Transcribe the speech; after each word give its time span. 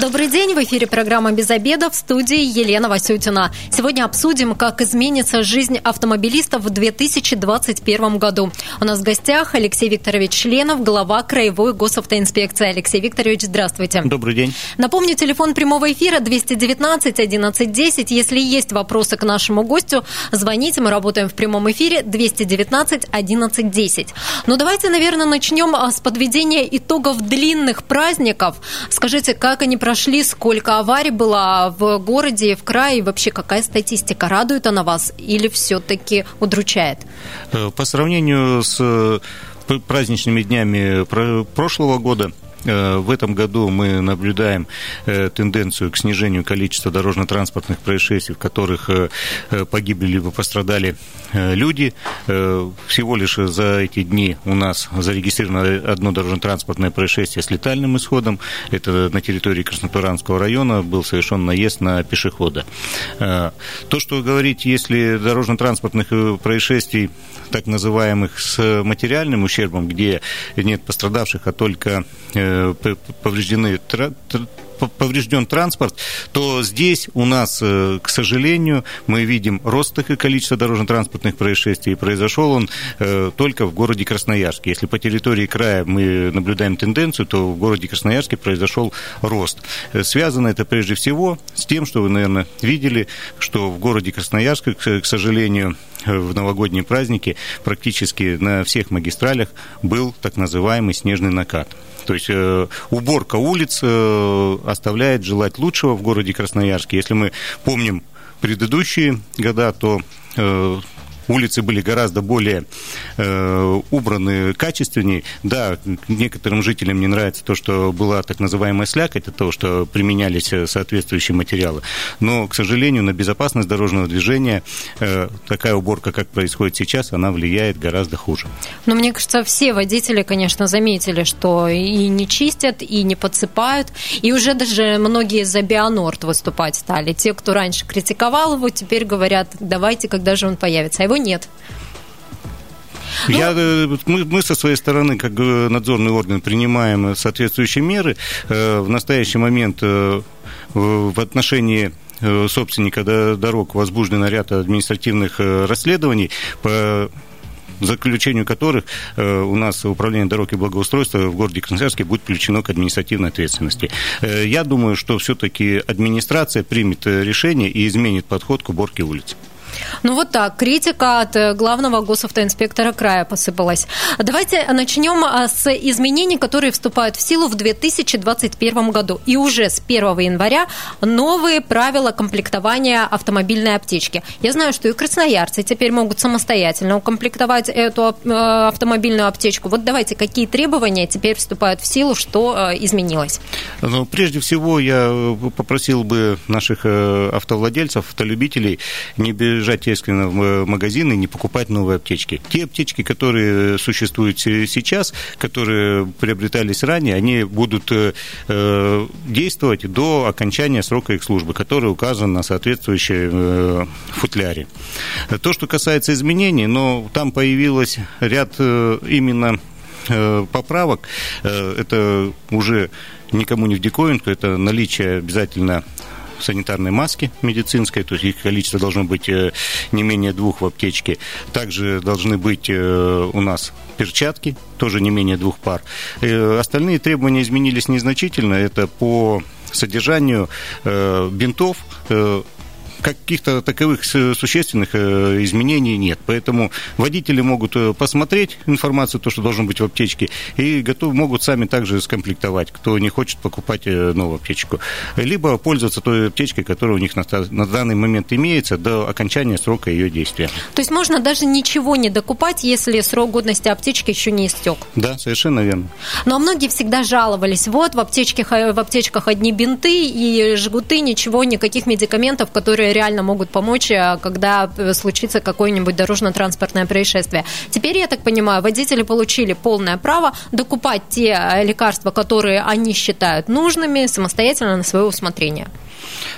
Добрый 0.00 0.28
день, 0.28 0.52
в 0.52 0.62
эфире 0.62 0.86
программа 0.86 1.32
«Без 1.32 1.50
обеда» 1.50 1.88
в 1.88 1.94
студии 1.94 2.38
Елена 2.38 2.88
Васютина. 2.88 3.50
Сегодня 3.70 4.04
обсудим, 4.04 4.54
как 4.54 4.82
изменится 4.82 5.42
жизнь 5.42 5.78
автомобилистов 5.78 6.62
в 6.62 6.70
2021 6.70 8.18
году. 8.18 8.52
У 8.80 8.84
нас 8.84 8.98
в 8.98 9.02
гостях 9.02 9.54
Алексей 9.54 9.88
Викторович 9.88 10.32
Членов, 10.32 10.82
глава 10.82 11.22
Краевой 11.22 11.72
госавтоинспекции. 11.72 12.66
Алексей 12.66 13.00
Викторович, 13.00 13.42
здравствуйте. 13.42 14.02
Добрый 14.04 14.34
день. 14.34 14.54
Напомню, 14.76 15.14
телефон 15.14 15.54
прямого 15.54 15.90
эфира 15.90 16.20
219 16.20 17.18
11 17.18 17.72
10. 17.72 18.10
Если 18.10 18.38
есть 18.38 18.72
вопросы 18.72 19.16
к 19.16 19.22
нашему 19.22 19.62
гостю, 19.62 20.04
звоните, 20.30 20.82
мы 20.82 20.90
работаем 20.90 21.30
в 21.30 21.34
прямом 21.34 21.70
эфире 21.70 22.02
219 22.02 23.06
11 23.10 23.70
10. 23.70 24.08
Но 24.46 24.56
давайте, 24.56 24.90
наверное, 24.90 25.26
начнем 25.26 25.74
а, 25.74 25.90
с 25.90 26.00
подведения 26.00 26.66
итогов 26.76 27.22
длинных 27.22 27.82
праздников. 27.84 28.56
Скажите, 28.90 29.32
как 29.32 29.62
они 29.62 29.78
прошли, 29.86 30.24
сколько 30.24 30.80
аварий 30.80 31.12
было 31.12 31.72
в 31.78 31.98
городе, 31.98 32.56
в 32.56 32.64
крае, 32.64 32.98
и 32.98 33.02
вообще 33.02 33.30
какая 33.30 33.62
статистика? 33.62 34.28
Радует 34.28 34.66
она 34.66 34.82
вас 34.82 35.12
или 35.16 35.46
все-таки 35.46 36.24
удручает? 36.40 36.98
Э, 37.52 37.70
по 37.70 37.84
сравнению 37.84 38.64
с 38.64 38.78
э, 38.80 39.20
праздничными 39.86 40.42
днями 40.42 41.04
прошлого 41.54 41.98
года, 41.98 42.32
в 42.64 43.10
этом 43.10 43.34
году 43.34 43.68
мы 43.68 44.00
наблюдаем 44.00 44.66
э, 45.04 45.30
тенденцию 45.30 45.90
к 45.90 45.96
снижению 45.96 46.44
количества 46.44 46.90
дорожно-транспортных 46.90 47.78
происшествий, 47.78 48.34
в 48.34 48.38
которых 48.38 48.90
э, 48.90 49.08
погибли 49.70 50.06
либо 50.06 50.30
пострадали 50.30 50.96
люди. 51.32 51.92
Всего 52.26 53.16
лишь 53.16 53.36
за 53.36 53.80
эти 53.80 54.02
дни 54.02 54.36
у 54.44 54.54
нас 54.54 54.88
зарегистрировано 54.96 55.92
одно 55.92 56.12
дорожно-транспортное 56.12 56.90
происшествие 56.90 57.42
с 57.42 57.50
летальным 57.50 57.96
исходом. 57.96 58.38
Это 58.70 59.10
на 59.12 59.20
территории 59.20 59.62
Краснотуранского 59.62 60.38
района 60.38 60.82
был 60.82 61.04
совершен 61.04 61.44
наезд 61.44 61.80
на 61.80 62.02
пешехода. 62.04 62.64
То, 63.18 63.52
что 63.98 64.22
говорить, 64.22 64.64
если 64.64 65.18
дорожно-транспортных 65.18 66.40
происшествий, 66.40 67.10
так 67.50 67.66
называемых, 67.66 68.38
с 68.38 68.82
материальным 68.82 69.44
ущербом, 69.44 69.88
где 69.88 70.20
нет 70.56 70.82
пострадавших, 70.82 71.46
а 71.46 71.52
только 71.52 72.04
повреждены 73.22 73.78
поврежден 74.98 75.46
транспорт, 75.46 75.94
то 76.32 76.62
здесь 76.62 77.08
у 77.14 77.24
нас, 77.24 77.60
э, 77.62 77.98
к 78.02 78.08
сожалению, 78.08 78.84
мы 79.06 79.24
видим 79.24 79.60
рост 79.64 79.94
количества 80.18 80.56
дорожно-транспортных 80.56 81.36
происшествий. 81.36 81.94
И 81.94 81.96
произошел 81.96 82.50
он 82.50 82.68
э, 82.98 83.30
только 83.36 83.66
в 83.66 83.72
городе 83.72 84.04
Красноярске. 84.04 84.70
Если 84.70 84.86
по 84.86 84.98
территории 84.98 85.46
края 85.46 85.84
мы 85.84 86.30
наблюдаем 86.32 86.76
тенденцию, 86.76 87.26
то 87.26 87.50
в 87.50 87.56
городе 87.56 87.88
Красноярске 87.88 88.36
произошел 88.36 88.92
рост. 89.22 89.58
Э, 89.92 90.02
связано 90.02 90.48
это 90.48 90.64
прежде 90.64 90.94
всего 90.94 91.38
с 91.54 91.66
тем, 91.66 91.86
что 91.86 92.02
вы, 92.02 92.10
наверное, 92.10 92.46
видели, 92.62 93.08
что 93.38 93.70
в 93.70 93.78
городе 93.78 94.12
Красноярске, 94.12 94.74
к 94.74 95.04
сожалению, 95.04 95.76
в 96.04 96.34
новогодние 96.34 96.82
праздники 96.82 97.36
практически 97.64 98.36
на 98.38 98.64
всех 98.64 98.90
магистралях 98.90 99.48
был 99.82 100.14
так 100.20 100.36
называемый 100.36 100.94
снежный 100.94 101.30
накат. 101.30 101.68
То 102.06 102.14
есть 102.14 102.26
э, 102.30 102.68
уборка 102.90 103.36
улиц 103.36 103.80
э, 103.82 104.58
оставляет 104.64 105.24
желать 105.24 105.58
лучшего 105.58 105.94
в 105.94 106.02
городе 106.02 106.32
Красноярске. 106.32 106.96
Если 106.96 107.14
мы 107.14 107.32
помним 107.64 108.02
предыдущие 108.40 109.20
года, 109.36 109.72
то 109.72 110.00
э, 110.36 110.80
улицы 111.28 111.62
были 111.62 111.80
гораздо 111.80 112.22
более 112.22 112.64
э, 113.16 113.80
убраны, 113.90 114.54
качественнее. 114.54 115.22
Да, 115.42 115.78
некоторым 116.08 116.62
жителям 116.62 117.00
не 117.00 117.06
нравится 117.06 117.44
то, 117.44 117.54
что 117.54 117.92
была 117.92 118.22
так 118.22 118.40
называемая 118.40 118.86
слякоть, 118.86 119.22
это 119.22 119.32
то, 119.32 119.52
что 119.52 119.86
применялись 119.86 120.52
э, 120.52 120.66
соответствующие 120.66 121.34
материалы. 121.34 121.82
Но, 122.20 122.46
к 122.46 122.54
сожалению, 122.54 123.02
на 123.02 123.12
безопасность 123.12 123.68
дорожного 123.68 124.06
движения 124.08 124.62
э, 125.00 125.28
такая 125.46 125.74
уборка, 125.74 126.12
как 126.12 126.28
происходит 126.28 126.76
сейчас, 126.76 127.12
она 127.12 127.32
влияет 127.32 127.78
гораздо 127.78 128.16
хуже. 128.16 128.46
Но 128.86 128.94
мне 128.94 129.12
кажется, 129.12 129.42
все 129.44 129.72
водители, 129.72 130.22
конечно, 130.22 130.66
заметили, 130.66 131.24
что 131.24 131.68
и 131.68 132.08
не 132.08 132.28
чистят, 132.28 132.82
и 132.82 133.02
не 133.02 133.16
подсыпают, 133.16 133.88
и 134.22 134.32
уже 134.32 134.54
даже 134.54 134.98
многие 134.98 135.44
за 135.44 135.62
Бионорд 135.62 136.24
выступать 136.24 136.76
стали. 136.76 137.12
Те, 137.12 137.34
кто 137.34 137.54
раньше 137.54 137.86
критиковал 137.86 138.54
его, 138.54 138.68
теперь 138.70 139.04
говорят, 139.04 139.48
давайте, 139.60 140.08
когда 140.08 140.36
же 140.36 140.46
он 140.46 140.56
появится. 140.56 141.02
А 141.02 141.04
его 141.04 141.15
него 141.16 141.26
нет. 141.26 141.48
Я, 143.28 143.52
ну, 143.52 143.98
мы, 144.06 144.24
мы 144.24 144.42
со 144.42 144.54
своей 144.54 144.76
стороны, 144.76 145.16
как 145.16 145.32
надзорный 145.32 146.10
орган, 146.10 146.40
принимаем 146.40 147.14
соответствующие 147.16 147.82
меры. 147.82 148.16
Э, 148.48 148.80
в 148.80 148.88
настоящий 148.88 149.38
момент 149.38 149.78
э, 149.82 150.20
в 150.74 151.20
отношении 151.20 151.92
собственника 152.48 153.04
дорог 153.36 153.74
возбужден 153.74 154.24
ряд 154.24 154.50
административных 154.50 155.38
расследований 155.38 156.30
по 156.62 157.10
заключению 157.80 158.46
которых 158.46 158.84
у 159.18 159.54
нас 159.54 159.84
Управление 159.84 160.26
дорог 160.26 160.50
и 160.54 160.56
благоустройства 160.56 161.18
в 161.18 161.36
городе 161.36 161.60
Красноярске 161.60 162.04
будет 162.04 162.22
включено 162.22 162.62
к 162.62 162.70
административной 162.70 163.28
ответственности. 163.28 163.90
Я 164.22 164.64
думаю, 164.64 164.96
что 164.96 165.18
все-таки 165.18 165.82
администрация 165.86 166.62
примет 166.62 167.06
решение 167.06 167.68
и 167.68 167.86
изменит 167.86 168.24
подход 168.24 168.62
к 168.62 168.70
уборке 168.70 169.02
улиц. 169.02 169.36
Ну 170.02 170.14
вот 170.14 170.30
так, 170.30 170.56
критика 170.56 171.20
от 171.20 171.36
э, 171.36 171.54
главного 171.54 172.00
госавтоинспектора 172.00 172.92
края 172.92 173.24
посыпалась. 173.24 173.86
Давайте 174.18 174.66
начнем 174.72 175.24
а, 175.24 175.48
с 175.48 175.70
изменений, 175.70 176.38
которые 176.38 176.72
вступают 176.72 177.16
в 177.16 177.20
силу 177.20 177.48
в 177.48 177.54
2021 177.54 178.90
году. 178.90 179.20
И 179.26 179.36
уже 179.36 179.68
с 179.68 179.82
1 179.86 180.18
января 180.18 180.66
новые 181.00 181.60
правила 181.60 182.10
комплектования 182.10 183.04
автомобильной 183.04 183.76
аптечки. 183.76 184.22
Я 184.42 184.52
знаю, 184.52 184.72
что 184.72 184.88
и 184.88 184.92
красноярцы 184.92 185.62
теперь 185.62 185.92
могут 185.92 186.18
самостоятельно 186.18 186.96
укомплектовать 186.96 187.68
эту 187.68 188.16
э, 188.24 188.30
автомобильную 188.68 189.28
аптечку. 189.28 189.68
Вот 189.68 189.84
давайте, 189.84 190.16
какие 190.16 190.46
требования 190.46 191.06
теперь 191.06 191.36
вступают 191.36 191.80
в 191.80 191.86
силу, 191.86 192.14
что 192.14 192.56
э, 192.56 192.76
изменилось? 192.80 193.40
Ну, 193.82 194.06
прежде 194.06 194.40
всего, 194.40 194.80
я 194.80 195.36
попросил 195.56 196.04
бы 196.04 196.38
наших 196.48 196.84
автовладельцев, 196.86 198.04
автолюбителей 198.08 198.78
не 199.16 199.32
бежать 199.32 199.65
бежать 199.66 199.88
экстренно 199.88 200.28
в 200.28 200.64
магазин 200.64 201.12
и 201.12 201.16
не 201.16 201.26
покупать 201.26 201.68
новые 201.68 201.96
аптечки. 201.96 202.40
Те 202.48 202.64
аптечки, 202.64 203.02
которые 203.02 203.78
существуют 203.78 204.38
сейчас, 204.38 205.12
которые 205.38 206.06
приобретались 206.06 206.84
ранее, 206.84 207.16
они 207.16 207.42
будут 207.42 207.90
э, 207.90 208.12
э, 208.46 209.06
действовать 209.26 209.92
до 209.92 210.26
окончания 210.26 210.82
срока 210.82 211.14
их 211.14 211.24
службы, 211.24 211.52
который 211.52 211.90
указан 211.90 212.32
на 212.32 212.42
соответствующей 212.42 213.28
э, 213.32 213.86
футляре. 214.10 214.68
То, 215.42 215.52
что 215.52 215.66
касается 215.66 216.12
изменений, 216.12 216.68
но 216.68 217.10
там 217.12 217.32
появилось 217.32 217.98
ряд 218.20 218.60
именно 218.60 219.58
поправок. 220.52 221.08
Это 221.42 222.32
уже 222.50 222.90
никому 223.32 223.66
не 223.66 223.74
в 223.74 223.80
диковинку, 223.80 224.30
это 224.30 224.56
наличие 224.56 225.18
обязательно 225.18 225.82
санитарной 226.40 226.90
маски 226.90 227.30
медицинской, 227.42 228.02
то 228.02 228.14
есть 228.14 228.24
их 228.24 228.42
количество 228.42 228.78
должно 228.78 229.04
быть 229.04 229.28
э, 229.28 229.52
не 229.92 230.02
менее 230.02 230.32
двух 230.32 230.60
в 230.60 230.66
аптечке. 230.66 231.18
Также 231.52 232.00
должны 232.00 232.38
быть 232.38 232.68
э, 232.68 233.30
у 233.32 233.40
нас 233.40 233.72
перчатки, 233.96 234.56
тоже 234.78 235.00
не 235.00 235.10
менее 235.10 235.36
двух 235.36 235.58
пар. 235.58 235.82
Э, 236.20 236.58
остальные 236.58 236.98
требования 236.98 237.42
изменились 237.42 237.88
незначительно. 237.88 238.54
Это 238.54 238.86
по 238.86 239.42
содержанию 239.72 240.48
бинтов, 240.84 241.76
каких-то 243.14 243.62
таковых 243.62 244.04
существенных 244.04 244.90
э, 244.94 245.38
изменений 245.44 245.96
нет. 245.96 246.18
Поэтому 246.26 246.72
водители 246.96 247.40
могут 247.40 247.76
э, 247.76 247.94
посмотреть 247.94 248.58
информацию, 248.66 249.20
то, 249.20 249.30
что 249.30 249.42
должно 249.42 249.64
быть 249.64 249.80
в 249.80 249.84
аптечке, 249.84 250.28
и 250.56 250.82
готов, 250.82 251.14
могут 251.14 251.42
сами 251.42 251.66
также 251.66 252.00
скомплектовать, 252.00 252.72
кто 252.72 252.98
не 252.98 253.08
хочет 253.08 253.38
покупать 253.38 253.82
э, 253.84 254.12
новую 254.12 254.36
аптечку. 254.36 254.80
Либо 255.16 255.56
пользоваться 255.58 256.00
той 256.00 256.28
аптечкой, 256.28 256.64
которая 256.64 256.96
у 256.96 256.98
них 256.98 257.14
на, 257.14 257.24
на 257.50 257.66
данный 257.66 257.94
момент 257.94 258.32
имеется 258.32 258.76
до 258.76 259.08
окончания 259.08 259.58
срока 259.58 259.90
ее 259.90 260.10
действия. 260.10 260.50
То 260.74 260.80
есть 260.80 260.90
можно 260.90 261.20
даже 261.20 261.46
ничего 261.46 261.94
не 261.94 262.10
докупать, 262.10 262.64
если 262.64 263.00
срок 263.02 263.30
годности 263.30 263.68
аптечки 263.68 264.10
еще 264.10 264.32
не 264.32 264.48
истек? 264.48 264.78
Да, 264.96 265.16
совершенно 265.18 265.60
верно. 265.60 265.86
Но 266.24 266.30
ну, 266.30 266.36
а 266.36 266.38
многие 266.40 266.68
всегда 266.68 267.04
жаловались, 267.04 267.68
вот 267.68 267.94
в 267.94 268.00
аптечках, 268.00 268.50
в 268.50 268.80
аптечках 268.80 269.28
одни 269.28 269.52
бинты 269.52 270.06
и 270.08 270.56
жгуты, 270.56 271.00
ничего, 271.00 271.44
никаких 271.44 271.86
медикаментов, 271.86 272.50
которые 272.50 272.95
реально 272.96 273.22
могут 273.22 273.50
помочь, 273.50 273.90
э, 273.90 274.18
когда 274.22 274.70
э, 274.76 274.94
случится 274.94 275.40
какое-нибудь 275.40 275.96
дорожно-транспортное 275.96 276.86
происшествие. 276.86 277.44
Теперь, 277.70 277.98
я 277.98 278.06
так 278.06 278.20
понимаю, 278.20 278.62
водители 278.62 279.02
получили 279.02 279.54
полное 279.54 279.96
право 279.96 280.32
докупать 280.52 281.02
те 281.08 281.36
э, 281.38 281.64
лекарства, 281.64 282.10
которые 282.10 282.62
они 282.62 282.92
считают 282.92 283.48
нужными, 283.48 284.06
самостоятельно 284.06 284.76
на 284.76 284.82
свое 284.82 285.04
усмотрение. 285.04 285.66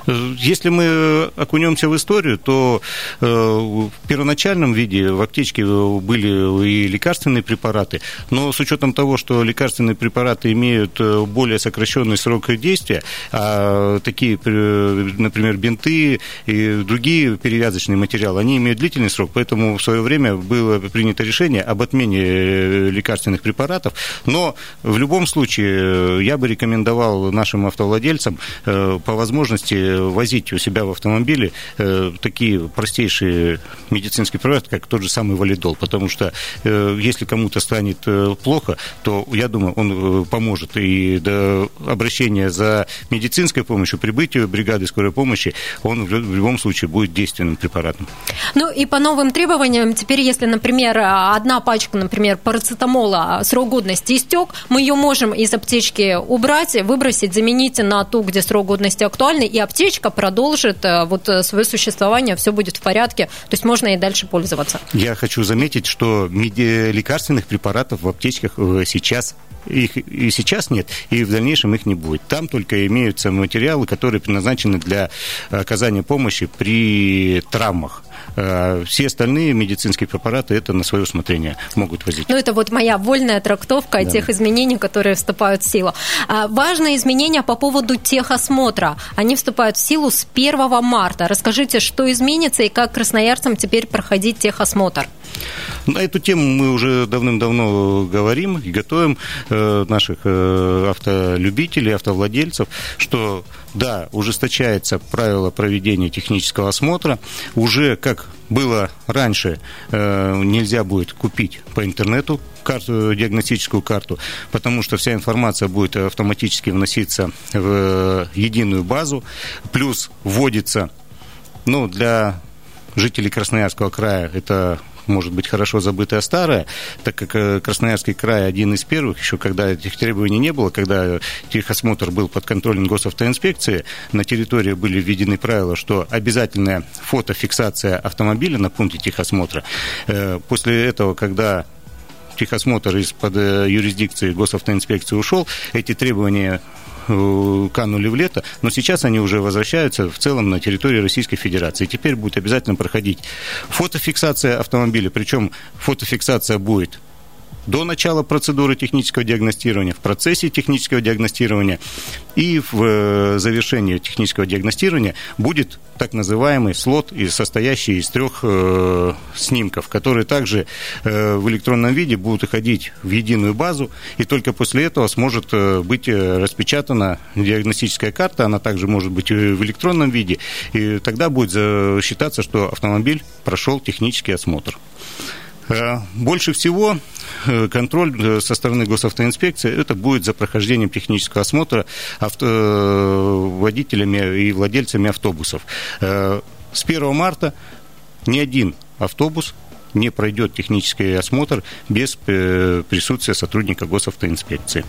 Если 0.06 0.68
мы 0.68 1.30
окунемся 1.36 1.88
в 1.88 1.96
историю, 1.96 2.38
то 2.38 2.80
в 3.20 3.90
первоначальном 4.06 4.72
виде 4.72 5.10
в 5.10 5.20
аптечке 5.20 5.64
были 5.64 6.66
и 6.66 6.88
лекарственные 6.88 7.42
препараты, 7.42 8.00
но 8.30 8.52
с 8.52 8.60
учетом 8.60 8.92
того, 8.92 9.16
что 9.16 9.42
лекарственные 9.42 9.94
препараты 9.94 10.52
имеют 10.52 11.00
более 11.00 11.58
сокращенный 11.58 12.16
срок 12.16 12.50
действия, 12.56 13.02
а 13.32 14.00
такие, 14.00 14.38
например, 14.44 15.56
бинты 15.56 16.20
и 16.46 16.82
другие 16.86 17.36
перевязочные 17.36 17.96
материалы, 17.96 18.40
они 18.40 18.56
имеют 18.56 18.78
длительный 18.78 19.10
срок, 19.10 19.30
поэтому 19.34 19.76
в 19.76 19.82
свое 19.82 20.00
время 20.00 20.36
было 20.36 20.78
принято 20.78 21.24
решение 21.24 21.62
об 21.62 21.82
отмене 21.82 22.20
э, 22.22 22.90
лекарственных 22.90 23.42
препаратов, 23.42 23.92
но 24.26 24.54
в 24.82 24.98
любом 24.98 25.26
случае 25.26 26.24
я 26.24 26.38
бы 26.38 26.48
рекомендовал 26.48 27.32
нашим 27.32 27.66
автовладельцам 27.66 28.38
э, 28.66 28.98
по 29.04 29.14
возможности 29.14 29.57
возить 29.72 30.52
у 30.52 30.58
себя 30.58 30.84
в 30.84 30.90
автомобиле 30.90 31.52
э, 31.78 32.12
такие 32.20 32.68
простейшие 32.68 33.60
медицинские 33.90 34.40
препараты, 34.40 34.70
как 34.70 34.86
тот 34.86 35.02
же 35.02 35.08
самый 35.08 35.36
валидол, 35.36 35.76
потому 35.76 36.08
что 36.08 36.32
если 36.64 37.24
кому-то 37.24 37.60
станет 37.60 37.98
плохо, 38.42 38.76
то, 39.02 39.26
я 39.32 39.48
думаю, 39.48 39.72
он 39.74 40.24
поможет 40.26 40.76
и 40.76 41.18
до 41.18 41.68
обращения 41.86 42.50
за 42.50 42.86
медицинской 43.10 43.64
помощью, 43.64 43.98
прибытию 43.98 44.48
бригады 44.48 44.86
скорой 44.86 45.12
помощи, 45.12 45.54
он 45.82 46.04
в 46.04 46.12
любом 46.12 46.58
случае 46.58 46.88
будет 46.88 47.12
действенным 47.12 47.56
препаратом. 47.56 48.06
Ну 48.54 48.70
и 48.70 48.86
по 48.86 48.98
новым 48.98 49.30
требованиям, 49.30 49.94
теперь 49.94 50.20
если, 50.20 50.46
например, 50.46 50.98
одна 50.98 51.60
пачка, 51.60 51.98
например, 51.98 52.36
парацетамола, 52.36 53.40
срок 53.44 53.68
годности 53.68 54.14
истек, 54.14 54.50
мы 54.68 54.80
ее 54.80 54.94
можем 54.94 55.32
из 55.32 55.52
аптечки 55.54 56.16
убрать, 56.16 56.76
выбросить, 56.82 57.34
заменить 57.34 57.78
на 57.78 58.04
ту, 58.04 58.22
где 58.22 58.42
срок 58.42 58.66
годности 58.66 59.04
актуальный, 59.04 59.47
и 59.48 59.58
аптечка 59.58 60.10
продолжит 60.10 60.84
э, 60.84 61.04
вот 61.04 61.28
э, 61.28 61.42
свое 61.42 61.64
существование, 61.64 62.36
все 62.36 62.52
будет 62.52 62.76
в 62.76 62.80
порядке, 62.80 63.26
то 63.26 63.52
есть 63.52 63.64
можно 63.64 63.94
и 63.94 63.96
дальше 63.96 64.26
пользоваться. 64.26 64.80
Я 64.92 65.14
хочу 65.14 65.42
заметить, 65.42 65.86
что 65.86 66.28
лекарственных 66.30 67.46
препаратов 67.46 68.02
в 68.02 68.08
аптечках 68.08 68.52
э, 68.58 68.84
сейчас 68.86 69.34
их 69.66 69.96
и 69.96 70.30
сейчас 70.30 70.70
нет, 70.70 70.88
и 71.10 71.24
в 71.24 71.30
дальнейшем 71.30 71.74
их 71.74 71.84
не 71.86 71.94
будет. 71.94 72.22
Там 72.28 72.48
только 72.48 72.86
имеются 72.86 73.30
материалы, 73.30 73.86
которые 73.86 74.20
предназначены 74.20 74.78
для 74.78 75.10
оказания 75.50 76.02
помощи 76.02 76.46
при 76.46 77.42
травмах. 77.50 78.02
Э, 78.40 78.84
все 78.86 79.06
остальные 79.06 79.52
медицинские 79.52 80.06
препараты 80.06 80.54
это 80.54 80.72
на 80.72 80.84
свое 80.84 81.02
усмотрение 81.02 81.56
могут 81.74 82.06
возить. 82.06 82.28
Ну, 82.28 82.36
это 82.36 82.52
вот 82.52 82.70
моя 82.70 82.96
вольная 82.96 83.40
трактовка 83.40 84.04
да. 84.04 84.10
тех 84.10 84.30
изменений, 84.30 84.78
которые 84.78 85.16
вступают 85.16 85.62
в 85.62 85.68
силу. 85.68 85.92
А, 86.28 86.46
важные 86.46 86.96
изменения 86.96 87.42
по 87.42 87.56
поводу 87.56 87.96
техосмотра. 87.96 88.96
Они 89.16 89.34
вступают 89.34 89.76
в 89.76 89.80
силу 89.80 90.10
с 90.10 90.26
1 90.34 90.56
марта. 90.84 91.26
Расскажите, 91.26 91.80
что 91.80 92.10
изменится 92.10 92.62
и 92.62 92.68
как 92.68 92.92
красноярцам 92.92 93.56
теперь 93.56 93.88
проходить 93.88 94.38
техосмотр? 94.38 95.08
На 95.86 95.98
эту 95.98 96.18
тему 96.20 96.46
мы 96.46 96.70
уже 96.70 97.06
давным-давно 97.06 98.04
говорим 98.04 98.58
и 98.58 98.70
готовим 98.70 99.18
э, 99.50 99.84
наших 99.88 100.18
э, 100.24 100.86
автолюбителей, 100.90 101.94
автовладельцев, 101.94 102.68
что 102.98 103.44
да, 103.74 104.08
ужесточается 104.12 104.98
правило 104.98 105.50
проведения 105.50 106.10
технического 106.10 106.68
осмотра. 106.68 107.18
Уже, 107.54 107.96
как 107.96 108.28
было 108.48 108.90
раньше, 109.06 109.60
э, 109.90 110.42
нельзя 110.44 110.84
будет 110.84 111.12
купить 111.12 111.60
по 111.74 111.84
интернету 111.84 112.40
карту, 112.62 113.14
диагностическую 113.14 113.82
карту, 113.82 114.18
потому 114.52 114.82
что 114.82 114.96
вся 114.96 115.12
информация 115.12 115.68
будет 115.68 115.96
автоматически 115.96 116.70
вноситься 116.70 117.30
в 117.52 118.28
единую 118.34 118.84
базу, 118.84 119.24
плюс 119.72 120.10
вводится, 120.24 120.90
ну, 121.64 121.88
для 121.88 122.40
жителей 122.96 123.30
Красноярского 123.30 123.90
края 123.90 124.30
это 124.32 124.78
может 125.08 125.32
быть 125.32 125.48
хорошо 125.48 125.80
забытое 125.80 126.20
старое, 126.20 126.66
так 127.04 127.14
как 127.14 127.34
э, 127.34 127.60
Красноярский 127.60 128.14
край 128.14 128.46
один 128.46 128.74
из 128.74 128.84
первых, 128.84 129.18
еще 129.18 129.38
когда 129.38 129.70
этих 129.70 129.96
требований 129.96 130.38
не 130.38 130.52
было, 130.52 130.70
когда 130.70 131.18
техосмотр 131.50 132.10
был 132.10 132.28
под 132.28 132.44
контролем 132.44 132.86
госавтоинспекции, 132.86 133.84
на 134.12 134.24
территории 134.24 134.74
были 134.74 135.00
введены 135.00 135.38
правила, 135.38 135.76
что 135.76 136.06
обязательная 136.10 136.84
фотофиксация 137.02 137.96
автомобиля 137.98 138.58
на 138.58 138.70
пункте 138.70 138.98
техосмотра. 138.98 139.64
Э, 140.06 140.38
после 140.48 140.86
этого, 140.86 141.14
когда 141.14 141.66
техосмотр 142.38 142.96
из-под 142.98 143.36
э, 143.36 143.66
юрисдикции 143.68 144.32
госавтоинспекции 144.32 145.16
ушел, 145.16 145.46
эти 145.72 145.94
требования 145.94 146.60
канули 147.08 148.08
в 148.08 148.14
лето, 148.14 148.44
но 148.62 148.70
сейчас 148.70 149.04
они 149.04 149.20
уже 149.20 149.40
возвращаются 149.40 150.10
в 150.10 150.18
целом 150.18 150.50
на 150.50 150.60
территории 150.60 151.00
Российской 151.00 151.36
Федерации. 151.36 151.86
Теперь 151.86 152.16
будет 152.16 152.36
обязательно 152.36 152.76
проходить 152.76 153.18
фотофиксация 153.68 154.60
автомобиля, 154.60 155.10
причем 155.10 155.50
фотофиксация 155.78 156.58
будет 156.58 157.00
до 157.68 157.84
начала 157.84 158.22
процедуры 158.22 158.76
технического 158.76 159.24
диагностирования, 159.24 159.92
в 159.92 159.98
процессе 159.98 160.48
технического 160.48 161.02
диагностирования 161.02 161.78
и 162.34 162.60
в 162.60 162.82
э, 162.82 163.38
завершении 163.38 163.98
технического 163.98 164.46
диагностирования 164.46 165.14
будет 165.36 165.78
так 165.98 166.14
называемый 166.14 166.74
слот, 166.74 167.12
состоящий 167.28 167.98
из 167.98 168.08
трех 168.08 168.40
э, 168.42 169.12
снимков, 169.34 169.88
которые 169.88 170.24
также 170.24 170.66
э, 171.04 171.36
в 171.36 171.46
электронном 171.50 171.92
виде 171.92 172.16
будут 172.16 172.44
уходить 172.44 172.92
в 173.02 173.10
единую 173.10 173.52
базу, 173.52 173.90
и 174.16 174.24
только 174.24 174.54
после 174.54 174.84
этого 174.84 175.06
сможет 175.06 175.52
быть 175.84 176.08
распечатана 176.08 177.18
диагностическая 177.34 178.12
карта, 178.12 178.46
она 178.46 178.60
также 178.60 178.86
может 178.86 179.10
быть 179.10 179.30
в 179.30 179.62
электронном 179.62 180.10
виде, 180.10 180.38
и 180.72 181.00
тогда 181.00 181.28
будет 181.28 182.02
считаться, 182.02 182.42
что 182.42 182.70
автомобиль 182.72 183.22
прошел 183.44 183.78
технический 183.78 184.32
осмотр. 184.32 184.78
Больше 186.14 186.52
всего 186.52 186.96
Э, 187.46 187.68
контроль 187.68 188.14
э, 188.20 188.40
со 188.40 188.54
стороны 188.54 188.84
госавтоинспекции, 188.84 189.70
это 189.70 189.94
будет 189.94 190.24
за 190.24 190.32
прохождением 190.32 190.90
технического 190.90 191.42
осмотра 191.42 191.86
авто, 192.18 192.46
э, 192.46 193.60
водителями 193.60 194.40
и 194.40 194.52
владельцами 194.52 195.08
автобусов. 195.08 195.62
С 196.00 196.84
1 196.84 197.14
марта 197.14 197.54
ни 198.26 198.38
один 198.38 198.74
автобус 198.98 199.54
не 199.94 200.10
пройдет 200.10 200.54
технический 200.54 201.14
осмотр 201.14 201.62
без 201.88 202.16
присутствия 202.16 203.34
сотрудника 203.34 203.86
госавтоинспекции. 203.86 204.84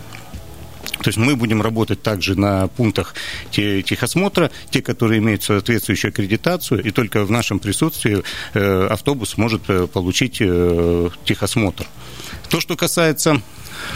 То 1.02 1.08
есть 1.08 1.18
мы 1.18 1.34
будем 1.36 1.62
работать 1.62 2.02
также 2.02 2.38
на 2.38 2.68
пунктах 2.68 3.14
техосмотра, 3.50 4.50
те, 4.70 4.82
которые 4.82 5.18
имеют 5.18 5.42
соответствующую 5.42 6.10
аккредитацию, 6.10 6.82
и 6.82 6.90
только 6.90 7.24
в 7.24 7.30
нашем 7.30 7.58
присутствии 7.58 8.22
автобус 8.54 9.36
может 9.36 9.62
получить 9.92 10.38
техосмотр. 11.24 11.86
То, 12.48 12.60
что 12.60 12.76
касается 12.76 13.40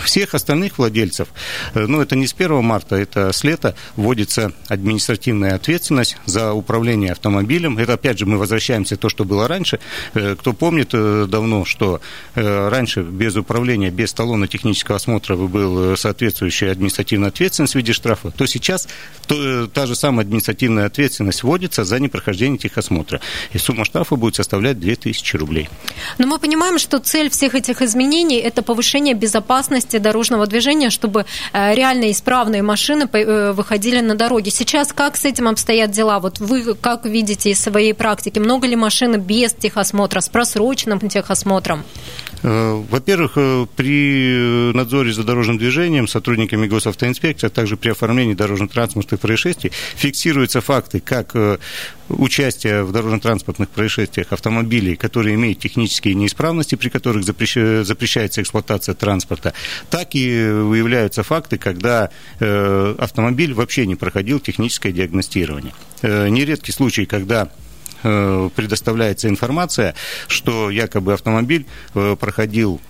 всех 0.05 0.35
остальных 0.35 0.79
владельцев, 0.79 1.29
э, 1.75 1.87
ну, 1.87 2.00
это 2.00 2.17
не 2.17 2.26
с 2.26 2.35
1 2.35 2.62
марта, 2.62 2.97
это 2.97 3.33
с 3.33 3.45
лета 3.45 3.75
вводится 3.97 4.53
административная 4.69 5.55
ответственность 5.55 6.17
за 6.26 6.53
управление 6.53 7.12
автомобилем. 7.12 7.79
Это, 7.79 7.95
опять 7.95 8.19
же, 8.19 8.26
мы 8.26 8.38
возвращаемся 8.38 8.97
к 8.97 9.00
то, 9.00 9.09
что 9.09 9.25
было 9.25 9.49
раньше. 9.49 9.79
Э, 10.14 10.37
кто 10.38 10.53
помнит 10.53 10.91
э, 10.93 11.26
давно, 11.29 11.64
что 11.64 12.00
раньше 12.35 13.03
без 13.03 13.37
управления, 13.37 13.91
без 13.91 14.12
талона 14.12 14.49
технического 14.49 14.97
осмотра 14.97 15.37
был 15.37 15.97
соответствующая 15.97 16.71
административная 16.71 17.29
ответственность 17.29 17.75
в 17.75 17.76
виде 17.76 17.93
штрафа, 17.93 18.31
то 18.31 18.47
сейчас 18.47 18.88
та 19.26 19.87
же 19.87 19.95
самая 19.95 20.25
административная 20.25 20.87
ответственность 20.87 21.43
вводится 21.43 21.85
за 21.85 21.99
непрохождение 22.00 22.59
техосмотра. 22.59 23.21
И 23.53 23.59
сумма 23.59 23.85
штрафа 23.85 24.17
будет 24.17 24.37
составлять 24.37 24.79
2000 24.79 25.37
рублей. 25.37 25.69
Но 26.19 26.26
мы 26.26 26.38
понимаем, 26.38 26.79
что 26.79 26.99
цель 26.99 27.31
всех 27.31 27.55
этих 27.55 27.83
изменений– 27.83 28.37
это 28.45 28.62
повышение 28.62 29.14
безопасности 29.14 29.74
безопасности 29.75 29.99
дорожного 29.99 30.47
движения, 30.47 30.90
чтобы 30.90 31.25
э, 31.52 31.75
реально 31.75 32.11
исправные 32.11 32.62
машины 32.62 33.09
э, 33.12 33.52
выходили 33.52 34.00
на 34.00 34.14
дороги. 34.14 34.50
Сейчас 34.50 34.93
как 34.93 35.16
с 35.16 35.25
этим 35.25 35.49
обстоят 35.49 35.90
дела? 35.90 36.21
Вот 36.21 36.40
вы 36.40 36.75
как 36.75 37.07
видите 37.07 37.50
из 37.50 37.61
своей 37.61 37.95
практики, 37.95 38.38
много 38.38 38.66
ли 38.66 38.76
машин 38.76 39.21
без 39.21 39.52
техосмотра, 39.52 40.21
с 40.21 40.28
просроченным 40.28 41.00
техосмотром? 41.09 41.83
Э, 42.43 42.83
во-первых, 42.90 43.35
при 43.76 44.73
надзоре 44.75 45.12
за 45.12 45.25
дорожным 45.25 45.59
движением 45.59 46.09
сотрудниками 46.09 46.66
госавтоинспекции, 46.66 47.49
а 47.49 47.50
также 47.50 47.76
при 47.76 47.90
оформлении 47.90 48.35
дорожно-транспортных 48.35 49.21
происшествий 49.21 49.73
фиксируются 49.97 50.61
факты 50.61 51.00
как 51.00 51.35
участия 52.09 52.83
в 52.83 52.93
дорожно-транспортных 52.93 53.69
происшествиях 53.69 54.33
автомобилей, 54.33 54.97
которые 54.97 55.35
имеют 55.37 55.59
технические 55.59 56.14
неисправности, 56.14 56.75
при 56.75 56.90
которых 56.90 57.25
запрещается 57.25 58.43
эксплуатация 58.43 58.95
транспорта, 58.95 59.54
так 59.90 60.14
и 60.14 60.49
выявляются 60.49 61.23
факты, 61.23 61.59
когда 61.59 62.11
э, 62.40 62.94
автомобиль 62.99 63.54
вообще 63.54 63.87
не 63.87 63.97
проходил 63.97 64.40
техническое 64.40 64.92
диагностирование. 64.92 65.73
Э, 66.02 66.28
нередкий 66.28 66.73
случай, 66.73 67.06
когда 67.06 67.50
э, 68.02 68.50
предоставляется 68.54 69.28
информация, 69.28 69.94
что 70.28 70.71
якобы 70.71 71.12
автомобиль 71.12 71.66
проходил 71.92 72.80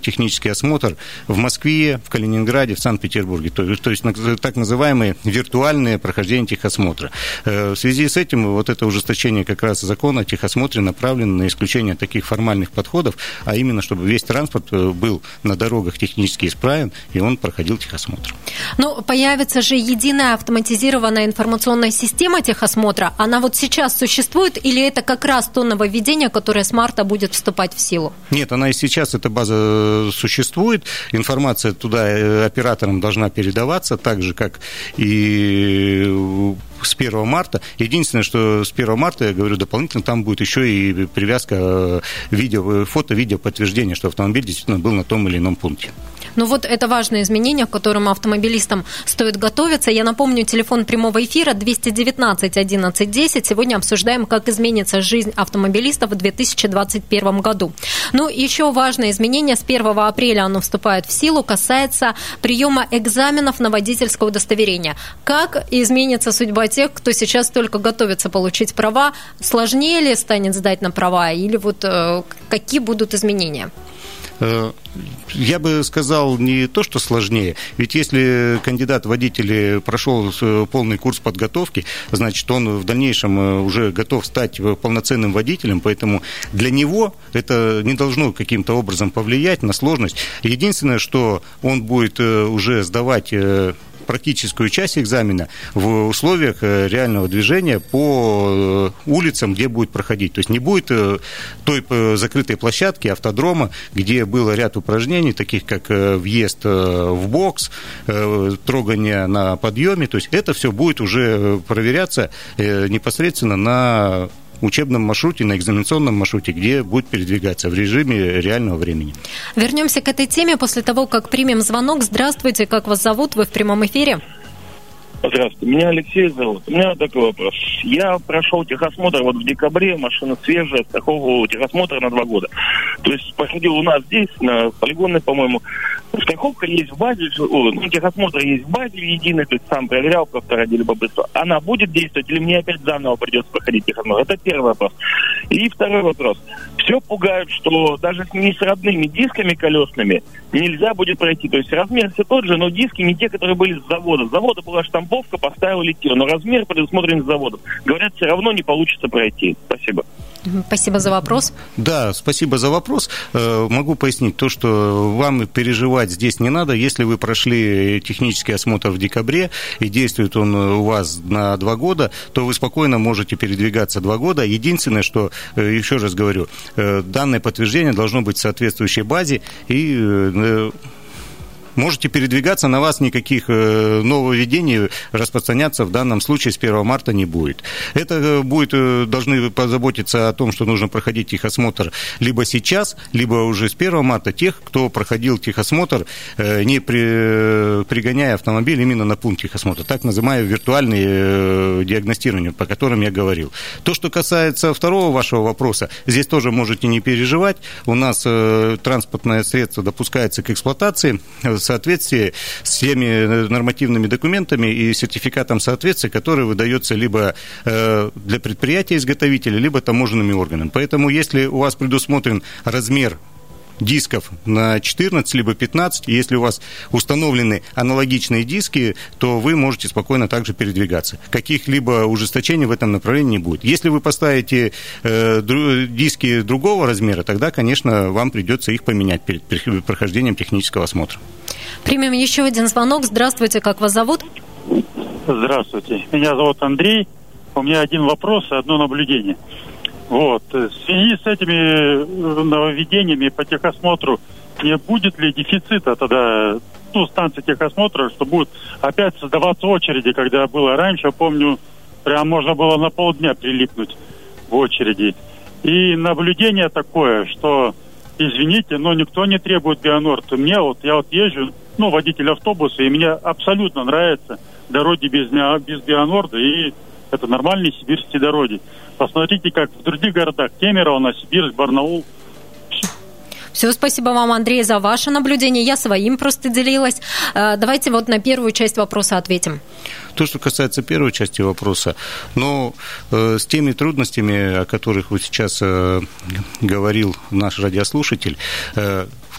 технический 0.00 0.48
осмотр 0.48 0.96
в 1.28 1.36
Москве, 1.36 2.00
в 2.04 2.10
Калининграде, 2.10 2.74
в 2.74 2.78
Санкт-Петербурге. 2.78 3.50
То, 3.50 3.76
то 3.76 3.90
есть 3.90 4.02
так 4.40 4.56
называемые 4.56 5.16
виртуальные 5.24 5.98
прохождения 5.98 6.46
техосмотра. 6.46 7.10
В 7.44 7.76
связи 7.76 8.08
с 8.08 8.16
этим 8.16 8.52
вот 8.52 8.68
это 8.68 8.86
ужесточение 8.86 9.44
как 9.44 9.62
раз 9.62 9.80
закона 9.80 10.22
о 10.22 10.24
техосмотре 10.24 10.80
направлено 10.80 11.36
на 11.36 11.46
исключение 11.46 11.94
таких 11.94 12.26
формальных 12.26 12.70
подходов, 12.70 13.16
а 13.44 13.56
именно, 13.56 13.82
чтобы 13.82 14.04
весь 14.04 14.22
транспорт 14.22 14.70
был 14.70 15.22
на 15.42 15.56
дорогах 15.56 15.98
технически 15.98 16.46
исправен, 16.46 16.92
и 17.12 17.20
он 17.20 17.36
проходил 17.36 17.78
техосмотр. 17.78 18.34
Ну, 18.78 19.02
появится 19.02 19.62
же 19.62 19.76
единая 19.76 20.34
автоматизированная 20.34 21.26
информационная 21.26 21.90
система 21.90 22.42
техосмотра. 22.42 23.14
Она 23.18 23.40
вот 23.40 23.56
сейчас 23.56 23.98
существует 23.98 24.58
или 24.64 24.86
это 24.86 25.02
как 25.02 25.24
раз 25.24 25.48
то 25.48 25.62
нововведение, 25.62 26.28
которое 26.28 26.64
с 26.64 26.72
марта 26.72 27.04
будет 27.04 27.34
вступать 27.34 27.74
в 27.74 27.80
силу? 27.80 28.12
Нет, 28.30 28.52
она 28.52 28.70
и 28.70 28.72
сейчас, 28.72 29.14
эта 29.14 29.28
база 29.28 29.51
существует. 30.12 30.84
Информация 31.12 31.72
туда 31.72 32.08
э, 32.08 32.44
операторам 32.46 33.00
должна 33.00 33.30
передаваться, 33.30 33.96
так 33.96 34.22
же, 34.22 34.34
как 34.34 34.60
и 34.96 36.04
с 36.82 36.94
1 36.94 37.26
марта. 37.26 37.60
Единственное, 37.78 38.22
что 38.22 38.64
с 38.64 38.72
1 38.72 38.98
марта, 38.98 39.26
я 39.26 39.32
говорю, 39.32 39.56
дополнительно 39.56 40.02
там 40.02 40.24
будет 40.24 40.40
еще 40.40 40.68
и 40.68 41.06
привязка 41.06 41.56
э, 41.58 42.00
видео, 42.30 42.84
фото-видео 42.84 43.38
подтверждения, 43.38 43.94
что 43.94 44.08
автомобиль 44.08 44.44
действительно 44.44 44.78
был 44.78 44.92
на 44.92 45.04
том 45.04 45.28
или 45.28 45.38
ином 45.38 45.56
пункте. 45.56 45.90
Ну 46.36 46.46
вот 46.46 46.64
это 46.64 46.88
важное 46.88 47.22
изменение, 47.22 47.66
к 47.66 47.70
которому 47.70 48.10
автомобилистам 48.10 48.84
стоит 49.04 49.36
готовиться. 49.36 49.90
Я 49.90 50.04
напомню, 50.04 50.44
телефон 50.44 50.84
прямого 50.84 51.22
эфира 51.22 51.52
219 51.52 52.56
11 52.56 53.10
10. 53.10 53.46
Сегодня 53.46 53.76
обсуждаем, 53.76 54.26
как 54.26 54.48
изменится 54.48 55.00
жизнь 55.00 55.32
автомобилистов 55.36 56.10
в 56.10 56.14
2021 56.14 57.40
году. 57.40 57.72
Ну, 58.12 58.28
еще 58.28 58.72
важное 58.72 59.10
изменение. 59.10 59.56
С 59.56 59.62
1 59.62 59.86
апреля 59.98 60.44
оно 60.44 60.60
вступает 60.60 61.06
в 61.06 61.12
силу, 61.12 61.42
касается 61.42 62.14
приема 62.40 62.86
экзаменов 62.90 63.60
на 63.60 63.70
водительское 63.70 64.28
удостоверение. 64.28 64.96
Как 65.24 65.66
изменится 65.70 66.32
судьба 66.32 66.68
тех, 66.68 66.92
кто 66.92 67.12
сейчас 67.12 67.50
только 67.50 67.78
готовится 67.78 68.30
получить 68.30 68.74
права? 68.74 69.12
Сложнее 69.40 70.00
ли 70.00 70.14
станет 70.14 70.54
сдать 70.54 70.82
на 70.82 70.90
права? 70.90 71.32
Или 71.32 71.56
вот 71.56 71.84
э, 71.84 72.22
какие 72.48 72.80
будут 72.80 73.14
изменения? 73.14 73.70
Э, 74.42 74.72
я 75.34 75.60
бы 75.60 75.84
сказал 75.84 76.36
не 76.36 76.66
то, 76.66 76.82
что 76.82 76.98
сложнее. 76.98 77.54
Ведь 77.76 77.94
если 77.94 78.60
кандидат 78.64 79.06
водитель 79.06 79.80
прошел 79.80 80.32
э, 80.40 80.66
полный 80.70 80.98
курс 80.98 81.20
подготовки, 81.20 81.84
значит, 82.10 82.50
он 82.50 82.78
в 82.78 82.84
дальнейшем 82.84 83.38
э, 83.38 83.60
уже 83.60 83.92
готов 83.92 84.26
стать 84.26 84.60
полноценным 84.80 85.32
водителем, 85.32 85.80
поэтому 85.80 86.22
для 86.52 86.70
него 86.70 87.14
это 87.32 87.82
не 87.84 87.94
должно 87.94 88.32
каким-то 88.32 88.76
образом 88.76 89.12
повлиять 89.12 89.62
на 89.62 89.72
сложность. 89.72 90.16
Единственное, 90.42 90.98
что 90.98 91.42
он 91.62 91.84
будет 91.84 92.18
уже 92.18 92.82
сдавать 92.82 93.32
практическую 94.12 94.68
часть 94.68 94.98
экзамена 94.98 95.48
в 95.72 96.08
условиях 96.08 96.58
э, 96.60 96.86
реального 96.86 97.28
движения 97.28 97.80
по 97.80 98.92
э, 99.06 99.10
улицам, 99.10 99.54
где 99.54 99.68
будет 99.68 99.88
проходить. 99.88 100.34
То 100.34 100.40
есть 100.40 100.50
не 100.50 100.58
будет 100.58 100.90
э, 100.90 101.18
той 101.64 101.82
закрытой 102.18 102.58
площадки, 102.58 103.08
автодрома, 103.08 103.70
где 103.94 104.26
было 104.26 104.54
ряд 104.54 104.76
упражнений, 104.76 105.32
таких 105.32 105.64
как 105.64 105.88
въезд 105.88 106.64
в 106.64 107.26
бокс, 107.28 107.70
трогание 108.66 109.26
на 109.26 109.56
подъеме. 109.56 110.06
То 110.06 110.18
есть 110.18 110.28
это 110.30 110.52
все 110.52 110.72
будет 110.72 111.00
уже 111.00 111.62
проверяться 111.66 112.30
непосредственно 112.58 113.56
на 113.56 114.28
учебном 114.62 115.02
маршруте, 115.02 115.44
на 115.44 115.56
экзаменационном 115.56 116.14
маршруте, 116.14 116.52
где 116.52 116.82
будет 116.82 117.06
передвигаться 117.06 117.68
в 117.68 117.74
режиме 117.74 118.40
реального 118.40 118.76
времени. 118.76 119.14
Вернемся 119.54 120.00
к 120.00 120.08
этой 120.08 120.26
теме 120.26 120.56
после 120.56 120.82
того, 120.82 121.06
как 121.06 121.28
примем 121.28 121.60
звонок. 121.60 122.02
Здравствуйте, 122.02 122.66
как 122.66 122.86
вас 122.86 123.02
зовут? 123.02 123.36
Вы 123.36 123.44
в 123.44 123.50
прямом 123.50 123.84
эфире. 123.84 124.18
Здравствуйте, 125.24 125.66
меня 125.66 125.88
Алексей 125.90 126.28
зовут. 126.30 126.64
У 126.66 126.72
меня 126.72 126.96
такой 126.96 127.22
вопрос. 127.22 127.54
Я 127.84 128.18
прошел 128.18 128.64
техосмотр 128.64 129.22
вот 129.22 129.36
в 129.36 129.44
декабре, 129.44 129.96
машина 129.96 130.36
свежая, 130.42 130.82
страховку 130.82 131.46
техосмотра 131.46 132.00
на 132.00 132.10
два 132.10 132.24
года. 132.24 132.48
То 133.02 133.12
есть 133.12 133.32
проходил 133.36 133.76
у 133.76 133.82
нас 133.82 134.02
здесь, 134.06 134.28
на 134.40 134.70
полигонной, 134.70 135.20
по-моему. 135.20 135.62
Страховка 136.22 136.66
есть 136.66 136.90
в 136.90 136.98
базе, 136.98 137.22
ну, 137.38 137.88
техосмотр 137.88 138.38
есть 138.40 138.64
в 138.64 138.70
базе 138.70 138.98
единый, 138.98 139.46
то 139.46 139.54
есть 139.54 139.64
сам 139.70 139.86
проверял 139.86 140.26
просто 140.26 140.56
ради 140.56 140.74
любопытства. 140.74 141.28
Она 141.34 141.60
будет 141.60 141.92
действовать 141.92 142.28
или 142.28 142.40
мне 142.40 142.58
опять 142.58 142.80
заново 142.80 143.14
придется 143.14 143.50
проходить 143.52 143.84
техосмотр? 143.84 144.22
Это 144.22 144.36
первый 144.36 144.66
вопрос. 144.70 144.92
И 145.50 145.68
второй 145.68 146.02
вопрос. 146.02 146.36
Все 146.84 147.00
пугают, 147.00 147.50
что 147.50 147.96
даже 147.96 148.26
не 148.32 148.52
с 148.52 148.60
родными 148.60 149.06
дисками 149.06 149.54
колесными 149.54 150.22
нельзя 150.52 150.94
будет 150.94 151.18
пройти. 151.18 151.48
То 151.48 151.58
есть 151.58 151.72
размер 151.72 152.10
все 152.12 152.24
тот 152.24 152.44
же, 152.44 152.56
но 152.56 152.68
диски 152.68 153.02
не 153.02 153.14
те, 153.14 153.28
которые 153.28 153.56
были 153.56 153.78
с 153.78 153.86
завода. 153.88 154.26
С 154.26 154.30
завода 154.30 154.62
была 154.62 154.82
штамповка, 154.84 155.38
поставили 155.38 155.92
те, 155.92 156.14
но 156.14 156.26
размер 156.26 156.66
предусмотрен 156.66 157.22
с 157.22 157.26
заводом. 157.26 157.60
Говорят, 157.84 158.14
все 158.16 158.26
равно 158.26 158.52
не 158.52 158.62
получится 158.62 159.08
пройти. 159.08 159.56
Спасибо. 159.66 160.04
Спасибо 160.66 160.98
за 160.98 161.10
вопрос. 161.10 161.52
Да, 161.76 162.12
спасибо 162.12 162.58
за 162.58 162.68
вопрос. 162.68 163.08
Э, 163.32 163.68
могу 163.70 163.94
пояснить 163.94 164.36
то, 164.36 164.48
что 164.48 165.14
вам 165.16 165.46
переживать 165.46 166.10
здесь 166.10 166.40
не 166.40 166.50
надо. 166.50 166.72
Если 166.72 167.04
вы 167.04 167.16
прошли 167.16 168.00
технический 168.00 168.52
осмотр 168.52 168.90
в 168.90 168.98
декабре 168.98 169.50
и 169.78 169.88
действует 169.88 170.36
он 170.36 170.54
у 170.54 170.84
вас 170.84 171.20
на 171.24 171.56
два 171.56 171.76
года, 171.76 172.10
то 172.32 172.44
вы 172.44 172.54
спокойно 172.54 172.98
можете 172.98 173.36
передвигаться 173.36 174.00
два 174.00 174.18
года. 174.18 174.44
Единственное, 174.44 175.02
что, 175.02 175.30
э, 175.54 175.74
еще 175.74 175.98
раз 175.98 176.14
говорю, 176.14 176.48
данное 176.76 177.40
подтверждение 177.40 177.92
должно 177.92 178.22
быть 178.22 178.36
в 178.36 178.40
соответствующей 178.40 179.02
базе. 179.02 179.42
И 179.68 180.70
можете 181.76 182.08
передвигаться, 182.08 182.68
на 182.68 182.80
вас 182.80 183.00
никаких 183.00 183.44
э, 183.48 184.02
нововведений 184.02 184.88
распространяться 185.12 185.84
в 185.84 185.90
данном 185.90 186.20
случае 186.20 186.52
с 186.52 186.58
1 186.58 186.84
марта 186.84 187.12
не 187.12 187.24
будет. 187.24 187.62
Это 187.94 188.14
э, 188.14 188.42
будет, 188.42 188.70
э, 188.72 189.06
должны 189.06 189.50
позаботиться 189.50 190.28
о 190.28 190.32
том, 190.32 190.52
что 190.52 190.64
нужно 190.64 190.88
проходить 190.88 191.28
техосмотр 191.28 191.92
либо 192.20 192.44
сейчас, 192.44 192.96
либо 193.12 193.34
уже 193.34 193.68
с 193.68 193.74
1 193.74 194.04
марта 194.04 194.32
тех, 194.32 194.60
кто 194.62 194.88
проходил 194.88 195.38
техосмотр, 195.38 196.06
не 196.38 196.80
при, 196.80 197.84
пригоняя 197.84 198.34
автомобиль 198.34 198.80
именно 198.80 199.04
на 199.04 199.16
пункт 199.16 199.42
техосмотра, 199.42 199.84
так 199.84 200.04
называемое 200.04 200.42
виртуальное 200.42 201.84
диагностирование, 201.84 202.52
по 202.52 202.66
которым 202.66 203.00
я 203.02 203.10
говорил. 203.10 203.52
То, 203.82 203.94
что 203.94 204.10
касается 204.10 204.74
второго 204.74 205.12
вашего 205.12 205.42
вопроса, 205.42 205.88
здесь 206.06 206.26
тоже 206.26 206.50
можете 206.50 206.86
не 206.86 207.00
переживать. 207.00 207.58
У 207.86 207.94
нас 207.94 208.22
транспортное 208.82 209.42
средство 209.42 209.82
допускается 209.82 210.42
к 210.42 210.50
эксплуатации 210.50 211.20
соответствии 211.62 212.32
с 212.62 212.70
всеми 212.70 213.48
нормативными 213.48 214.06
документами 214.06 214.72
и 214.72 214.92
сертификатом 214.94 215.60
соответствия, 215.60 216.10
который 216.10 216.44
выдается 216.44 216.94
либо 216.94 217.34
э, 217.64 218.10
для 218.14 218.40
предприятия-изготовителя, 218.40 219.58
либо 219.58 219.80
таможенными 219.80 220.32
органами. 220.32 220.70
Поэтому, 220.72 221.08
если 221.08 221.46
у 221.46 221.58
вас 221.58 221.74
предусмотрен 221.74 222.42
размер 222.64 223.18
дисков 223.80 224.30
на 224.44 224.80
14 224.80 225.34
либо 225.34 225.54
15. 225.54 226.08
Если 226.08 226.36
у 226.36 226.40
вас 226.40 226.60
установлены 226.90 227.62
аналогичные 227.74 228.44
диски, 228.44 228.96
то 229.18 229.40
вы 229.40 229.56
можете 229.56 229.88
спокойно 229.88 230.28
также 230.28 230.54
передвигаться. 230.54 231.18
Каких-либо 231.30 232.04
ужесточений 232.04 232.66
в 232.66 232.70
этом 232.70 232.92
направлении 232.92 233.32
не 233.32 233.38
будет. 233.38 233.64
Если 233.64 233.88
вы 233.88 234.00
поставите 234.00 234.72
э, 235.02 235.86
диски 235.88 236.42
другого 236.42 236.86
размера, 236.86 237.22
тогда, 237.22 237.50
конечно, 237.50 238.10
вам 238.10 238.30
придется 238.30 238.72
их 238.72 238.84
поменять 238.84 239.22
перед 239.22 239.42
прохождением 239.84 240.34
технического 240.34 240.84
осмотра. 240.84 241.18
Примем 241.84 242.12
еще 242.12 242.44
один 242.44 242.68
звонок. 242.68 243.04
Здравствуйте, 243.04 243.60
как 243.60 243.80
вас 243.80 243.92
зовут? 243.92 244.24
Здравствуйте. 245.26 246.04
Меня 246.12 246.36
зовут 246.36 246.62
Андрей. 246.62 247.06
У 247.54 247.62
меня 247.62 247.80
один 247.80 248.04
вопрос 248.04 248.44
и 248.50 248.54
одно 248.54 248.78
наблюдение. 248.78 249.36
Вот. 250.12 250.42
В 250.52 250.70
связи 250.84 251.16
с 251.16 251.26
этими 251.26 251.54
э, 251.54 252.04
нововведениями 252.44 253.30
по 253.30 253.46
техосмотру 253.46 254.20
не 254.62 254.76
будет 254.76 255.18
ли 255.18 255.32
дефицита 255.32 255.96
тогда 255.96 256.58
ну, 256.92 257.06
станции 257.06 257.40
техосмотра, 257.40 258.10
что 258.10 258.26
будут 258.26 258.50
опять 258.82 259.18
создаваться 259.18 259.66
очереди, 259.66 260.12
когда 260.12 260.46
было 260.48 260.76
раньше, 260.76 261.12
помню, 261.12 261.58
прям 262.04 262.28
можно 262.28 262.54
было 262.54 262.76
на 262.76 262.90
полдня 262.90 263.32
прилипнуть 263.32 263.96
в 264.50 264.54
очереди. 264.54 265.14
И 265.62 265.96
наблюдение 265.96 266.68
такое, 266.68 267.24
что, 267.24 267.74
извините, 268.18 268.76
но 268.76 268.92
никто 268.92 269.24
не 269.24 269.38
требует 269.38 269.80
Бионорд. 269.80 270.30
Мне 270.32 270.60
вот, 270.60 270.76
я 270.82 270.96
вот 270.96 271.06
езжу, 271.10 271.54
ну, 271.78 271.88
водитель 271.88 272.28
автобуса, 272.28 272.82
и 272.82 272.90
мне 272.90 273.08
абсолютно 273.08 273.84
нравятся 273.84 274.38
дороги 274.68 275.06
без, 275.06 275.30
без 275.64 275.80
Бионорда, 275.80 276.36
и 276.36 276.74
это 277.12 277.26
нормальные 277.26 277.72
сибирские 277.72 278.20
дороги. 278.20 278.60
Посмотрите, 278.96 279.50
как 279.50 279.70
в 279.70 279.82
других 279.82 280.12
городах. 280.14 280.50
Кемерово, 280.58 280.98
Новосибирск, 280.98 281.54
Барнаул. 281.54 282.04
Все, 283.52 283.70
спасибо 283.72 284.10
вам, 284.10 284.32
Андрей, 284.32 284.62
за 284.62 284.78
ваше 284.78 285.10
наблюдение. 285.10 285.62
Я 285.62 285.76
своим 285.76 286.16
просто 286.16 286.48
делилась. 286.48 287.00
Э, 287.34 287.56
давайте 287.58 287.90
вот 287.90 288.08
на 288.08 288.18
первую 288.18 288.52
часть 288.52 288.78
вопроса 288.78 289.18
ответим. 289.18 289.60
То, 290.14 290.24
что 290.24 290.38
касается 290.38 290.82
первой 290.82 291.12
части 291.12 291.42
вопроса, 291.42 291.94
но 292.34 292.72
э, 293.10 293.36
с 293.38 293.44
теми 293.46 293.72
трудностями, 293.72 294.60
о 294.60 294.64
которых 294.64 295.10
вот 295.10 295.22
сейчас 295.22 295.58
э, 295.60 296.00
говорил 296.62 297.14
наш 297.30 297.58
радиослушатель, 297.58 298.38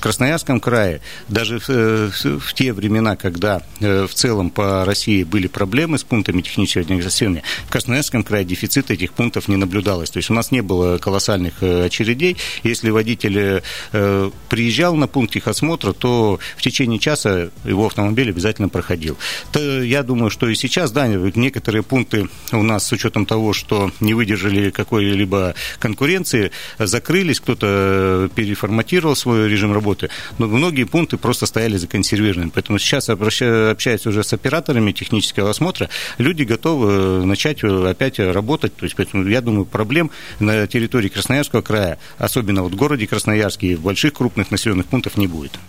Красноярском 0.04 0.60
крае, 0.60 1.00
даже 1.30 1.60
в, 1.60 1.70
в 1.70 2.54
те 2.54 2.74
времена, 2.74 3.16
когда 3.16 3.62
в 3.80 4.10
целом 4.10 4.50
по 4.50 4.84
России 4.84 5.24
были 5.24 5.48
проблемы 5.48 5.98
с 5.98 6.04
пунктами 6.04 6.42
технического 6.42 6.84
диагностирования, 6.84 7.42
в 7.68 7.72
Красноярском 7.72 8.24
крае 8.24 8.44
дефицита 8.44 8.96
этих 8.96 9.14
пунктов 9.14 9.48
не 9.48 9.56
наблюдалось. 9.56 10.10
То 10.10 10.18
есть 10.18 10.30
у 10.30 10.34
нас 10.34 10.52
не 10.52 10.60
было 10.60 10.98
колоссальных 10.98 11.64
очередей. 11.64 12.36
Если 12.64 12.90
водитель 12.90 13.64
приезжал 13.92 14.96
на 14.96 15.08
пункт 15.08 15.34
техосмотра, 15.34 15.94
то 15.94 16.38
в 16.58 16.62
течение 16.62 17.00
часа 17.00 17.50
его 17.64 17.86
автомобиль 17.86 18.30
обязательно 18.30 18.68
проходил. 18.68 19.18
То 19.54 19.82
я 19.82 20.04
думаю, 20.04 20.30
что 20.30 20.50
и 20.50 20.56
сейчас, 20.56 20.92
да, 20.92 21.08
некоторые 21.08 21.82
пункты 21.82 22.28
у 22.52 22.62
нас 22.62 22.86
с 22.86 22.92
учетом 22.92 23.26
того, 23.26 23.54
что 23.54 23.90
не 24.02 24.14
выдержали 24.14 24.70
какой-либо 24.70 25.56
конкуренции, 25.80 26.52
закрылись, 26.78 27.40
кто-то 27.40 28.30
переформатировал 28.36 29.16
свой 29.16 29.48
режим 29.48 29.72
работы, 29.94 30.10
но 30.38 30.48
многие 30.48 30.84
пункты 30.86 31.18
просто 31.18 31.46
стояли 31.46 31.78
законсервированы. 31.78 32.52
Поэтому 32.54 32.80
сейчас, 32.80 33.10
общаясь 33.10 34.06
уже 34.06 34.24
с 34.24 34.34
операторами 34.34 34.92
технического 34.92 35.50
осмотра, 35.50 35.90
люди 36.18 36.44
готовы 36.44 37.26
начать 37.26 37.64
опять 37.64 38.20
работать. 38.20 38.76
То 38.76 38.86
есть, 38.86 38.96
поэтому 38.96 39.28
я 39.28 39.42
думаю, 39.42 39.66
проблем 39.66 40.12
на 40.40 40.68
территории 40.68 41.10
Красноярского 41.10 41.62
края, 41.62 41.98
особенно 42.18 42.64
вот 42.64 42.74
в 42.74 42.76
городе 42.76 43.08
Красноярске 43.08 43.76
в 43.76 43.82
больших 43.82 44.14
крупных 44.14 44.52
населенных 44.52 44.88
пунктах 44.88 45.18
не 45.18 45.28
будет. 45.28 45.60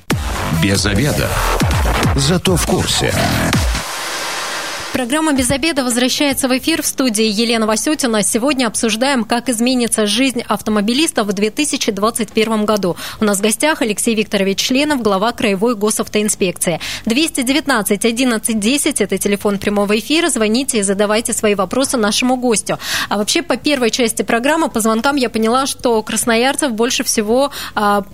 Без 0.63 0.87
обеда. 0.87 1.29
Зато 2.17 2.57
в 2.57 2.67
курсе. 2.67 3.13
Программа 4.95 5.33
«Без 5.33 5.51
обеда» 5.51 5.83
возвращается 5.83 6.47
в 6.47 6.57
эфир 6.57 6.81
в 6.81 6.87
студии 6.87 7.25
Елена 7.25 7.67
Васютина. 7.67 8.23
Сегодня 8.23 8.69
обсуждаем, 8.69 9.25
как 9.25 9.49
изменится 9.49 10.07
жизнь 10.07 10.45
автомобилистов 10.47 11.27
в 11.27 11.33
2021 11.33 12.65
году. 12.65 12.97
У 13.21 13.25
нас 13.25 13.39
в 13.39 13.43
гостях 13.43 13.83
Алексей 13.83 14.15
Викторович 14.15 14.61
Членов, 14.61 15.03
глава 15.03 15.33
Краевой 15.33 15.75
госавтоинспекции. 15.75 16.79
219 17.07 18.05
11 18.05 18.61
10– 18.61 19.01
это 19.01 19.19
телефон 19.19 19.59
прямого 19.59 19.99
эфира. 19.99 20.29
Звоните 20.29 20.79
и 20.79 20.83
задавайте 20.83 21.33
свои 21.33 21.57
вопросы 21.57 21.97
нашему 21.97 22.37
гостю. 22.37 22.79
А 23.09 23.19
вообще, 23.19 23.43
по 23.43 23.57
первой 23.57 23.91
части 23.91 24.23
программы, 24.23 24.69
по 24.69 24.79
звонкам 24.79 25.17
я 25.17 25.29
поняла, 25.29 25.67
что 25.67 26.01
красноярцев 26.05 26.71
больше 26.71 27.03
всего 27.03 27.51
а, 27.75 28.05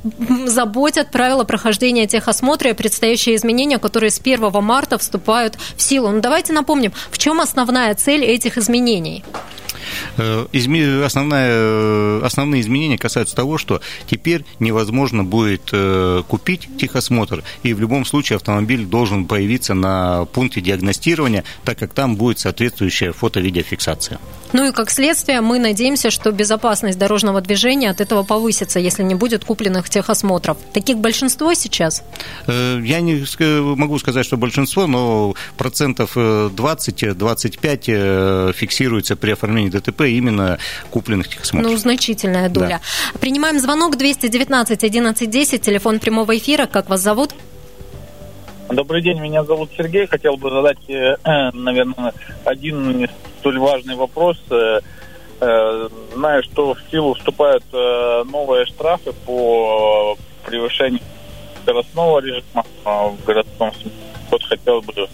заботят 0.46 1.10
правила 1.10 1.44
прохождения 1.44 2.06
техосмотра 2.06 2.70
и 2.70 2.72
предстоящие 2.72 3.36
изменения, 3.36 3.76
которые 3.76 4.10
с 4.10 4.18
1 4.18 4.50
марта 4.62 4.96
вступают 4.96 5.58
в 5.76 5.82
силу. 5.82 6.08
Ну, 6.08 6.22
давайте 6.22 6.54
напомним, 6.54 6.69
напомним, 6.70 6.92
в 7.10 7.18
чем 7.18 7.40
основная 7.40 7.94
цель 7.94 8.24
этих 8.24 8.56
изменений? 8.56 9.24
Э, 10.16 10.46
основная, 11.04 11.50
э, 11.50 12.20
основные 12.22 12.60
изменения 12.60 12.96
касаются 12.96 13.34
того, 13.34 13.58
что 13.58 13.80
теперь 14.08 14.44
невозможно 14.60 15.24
будет 15.24 15.70
э, 15.72 16.22
купить 16.28 16.68
техосмотр, 16.78 17.42
и 17.64 17.74
в 17.74 17.80
любом 17.80 18.04
случае 18.04 18.36
автомобиль 18.36 18.84
должен 18.84 19.26
появиться 19.26 19.74
на 19.74 20.26
пункте 20.26 20.60
диагностирования, 20.60 21.42
так 21.64 21.76
как 21.78 21.92
там 21.92 22.14
будет 22.14 22.38
соответствующая 22.38 23.12
фото-видеофиксация. 23.12 24.20
Ну 24.52 24.68
и 24.68 24.72
как 24.72 24.90
следствие 24.90 25.40
мы 25.40 25.58
надеемся, 25.58 26.10
что 26.10 26.30
безопасность 26.32 26.98
дорожного 26.98 27.40
движения 27.40 27.88
от 27.90 28.00
этого 28.00 28.24
повысится, 28.24 28.80
если 28.80 29.04
не 29.04 29.14
будет 29.14 29.44
купленных 29.44 29.88
техосмотров. 29.88 30.58
Таких 30.72 30.98
большинство 30.98 31.54
сейчас? 31.54 32.02
Я 32.46 33.00
не 33.00 33.24
могу 33.76 33.98
сказать, 33.98 34.26
что 34.26 34.36
большинство, 34.36 34.86
но 34.86 35.34
процентов 35.56 36.16
20-25 36.16 38.52
фиксируется 38.52 39.16
при 39.16 39.32
оформлении 39.32 39.70
ДТП 39.70 40.02
именно 40.02 40.58
купленных 40.90 41.28
техосмотров. 41.28 41.72
Ну, 41.72 41.78
значительная 41.78 42.48
доля. 42.48 42.80
Да. 43.12 43.18
Принимаем 43.18 43.58
звонок 43.58 43.96
219 43.96 44.84
11 44.84 45.30
10, 45.30 45.62
телефон 45.62 45.98
прямого 46.00 46.36
эфира. 46.36 46.66
Как 46.66 46.88
вас 46.88 47.00
зовут? 47.00 47.34
Добрый 48.72 49.02
день, 49.02 49.18
меня 49.18 49.42
зовут 49.42 49.70
Сергей. 49.76 50.06
Хотел 50.06 50.36
бы 50.36 50.48
задать, 50.48 50.78
э, 50.88 51.16
наверное, 51.52 52.14
один 52.44 53.08
столь 53.40 53.58
важный 53.58 53.96
вопрос. 53.96 54.40
Э, 54.48 54.78
э, 55.40 55.88
знаю, 56.14 56.44
что 56.44 56.74
в 56.74 56.82
силу 56.88 57.14
вступают 57.14 57.64
новые 57.72 58.66
штрафы 58.66 59.12
по 59.26 60.16
превышению 60.46 61.00
скоростного 61.62 62.20
режима 62.20 62.64
в 62.84 63.24
городском 63.26 63.72
Вот 64.30 64.44
хотел 64.44 64.82
бы 64.82 65.08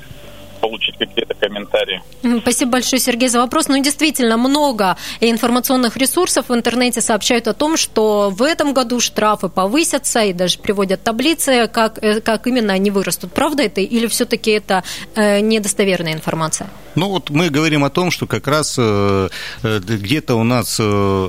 получить 0.57 0.97
какие-то 0.99 1.35
комментарии. 1.35 2.03
Спасибо 2.41 2.73
большое, 2.73 3.01
Сергей, 3.01 3.29
за 3.29 3.41
вопрос. 3.41 3.69
Ну, 3.69 3.83
действительно, 3.83 4.37
много 4.37 4.97
информационных 5.21 5.97
ресурсов 5.97 6.49
в 6.49 6.55
интернете 6.55 7.01
сообщают 7.01 7.49
о 7.49 7.53
том, 7.53 7.77
что 7.77 8.31
в 8.31 8.43
этом 8.43 8.73
году 8.73 9.01
штрафы 9.01 9.49
повысятся 9.49 10.21
и 10.21 10.33
даже 10.33 10.59
приводят 10.59 11.03
таблицы, 11.03 11.69
как, 11.73 12.03
э, 12.03 12.21
как 12.21 12.47
именно 12.47 12.73
они 12.73 12.91
вырастут. 12.91 13.33
Правда 13.33 13.63
это 13.63 13.81
или 13.81 14.07
все-таки 14.07 14.51
это 14.51 14.83
э, 15.15 15.41
недостоверная 15.41 16.13
информация? 16.13 16.69
Ну, 16.95 17.11
вот 17.11 17.31
мы 17.31 17.51
говорим 17.51 17.85
о 17.85 17.91
том, 17.91 18.11
что 18.11 18.27
как 18.27 18.47
раз 18.49 18.77
э, 18.79 19.29
э 19.63 19.79
где-то 19.79 20.35
у 20.35 20.45
нас 20.45 20.79
э, 20.81 21.29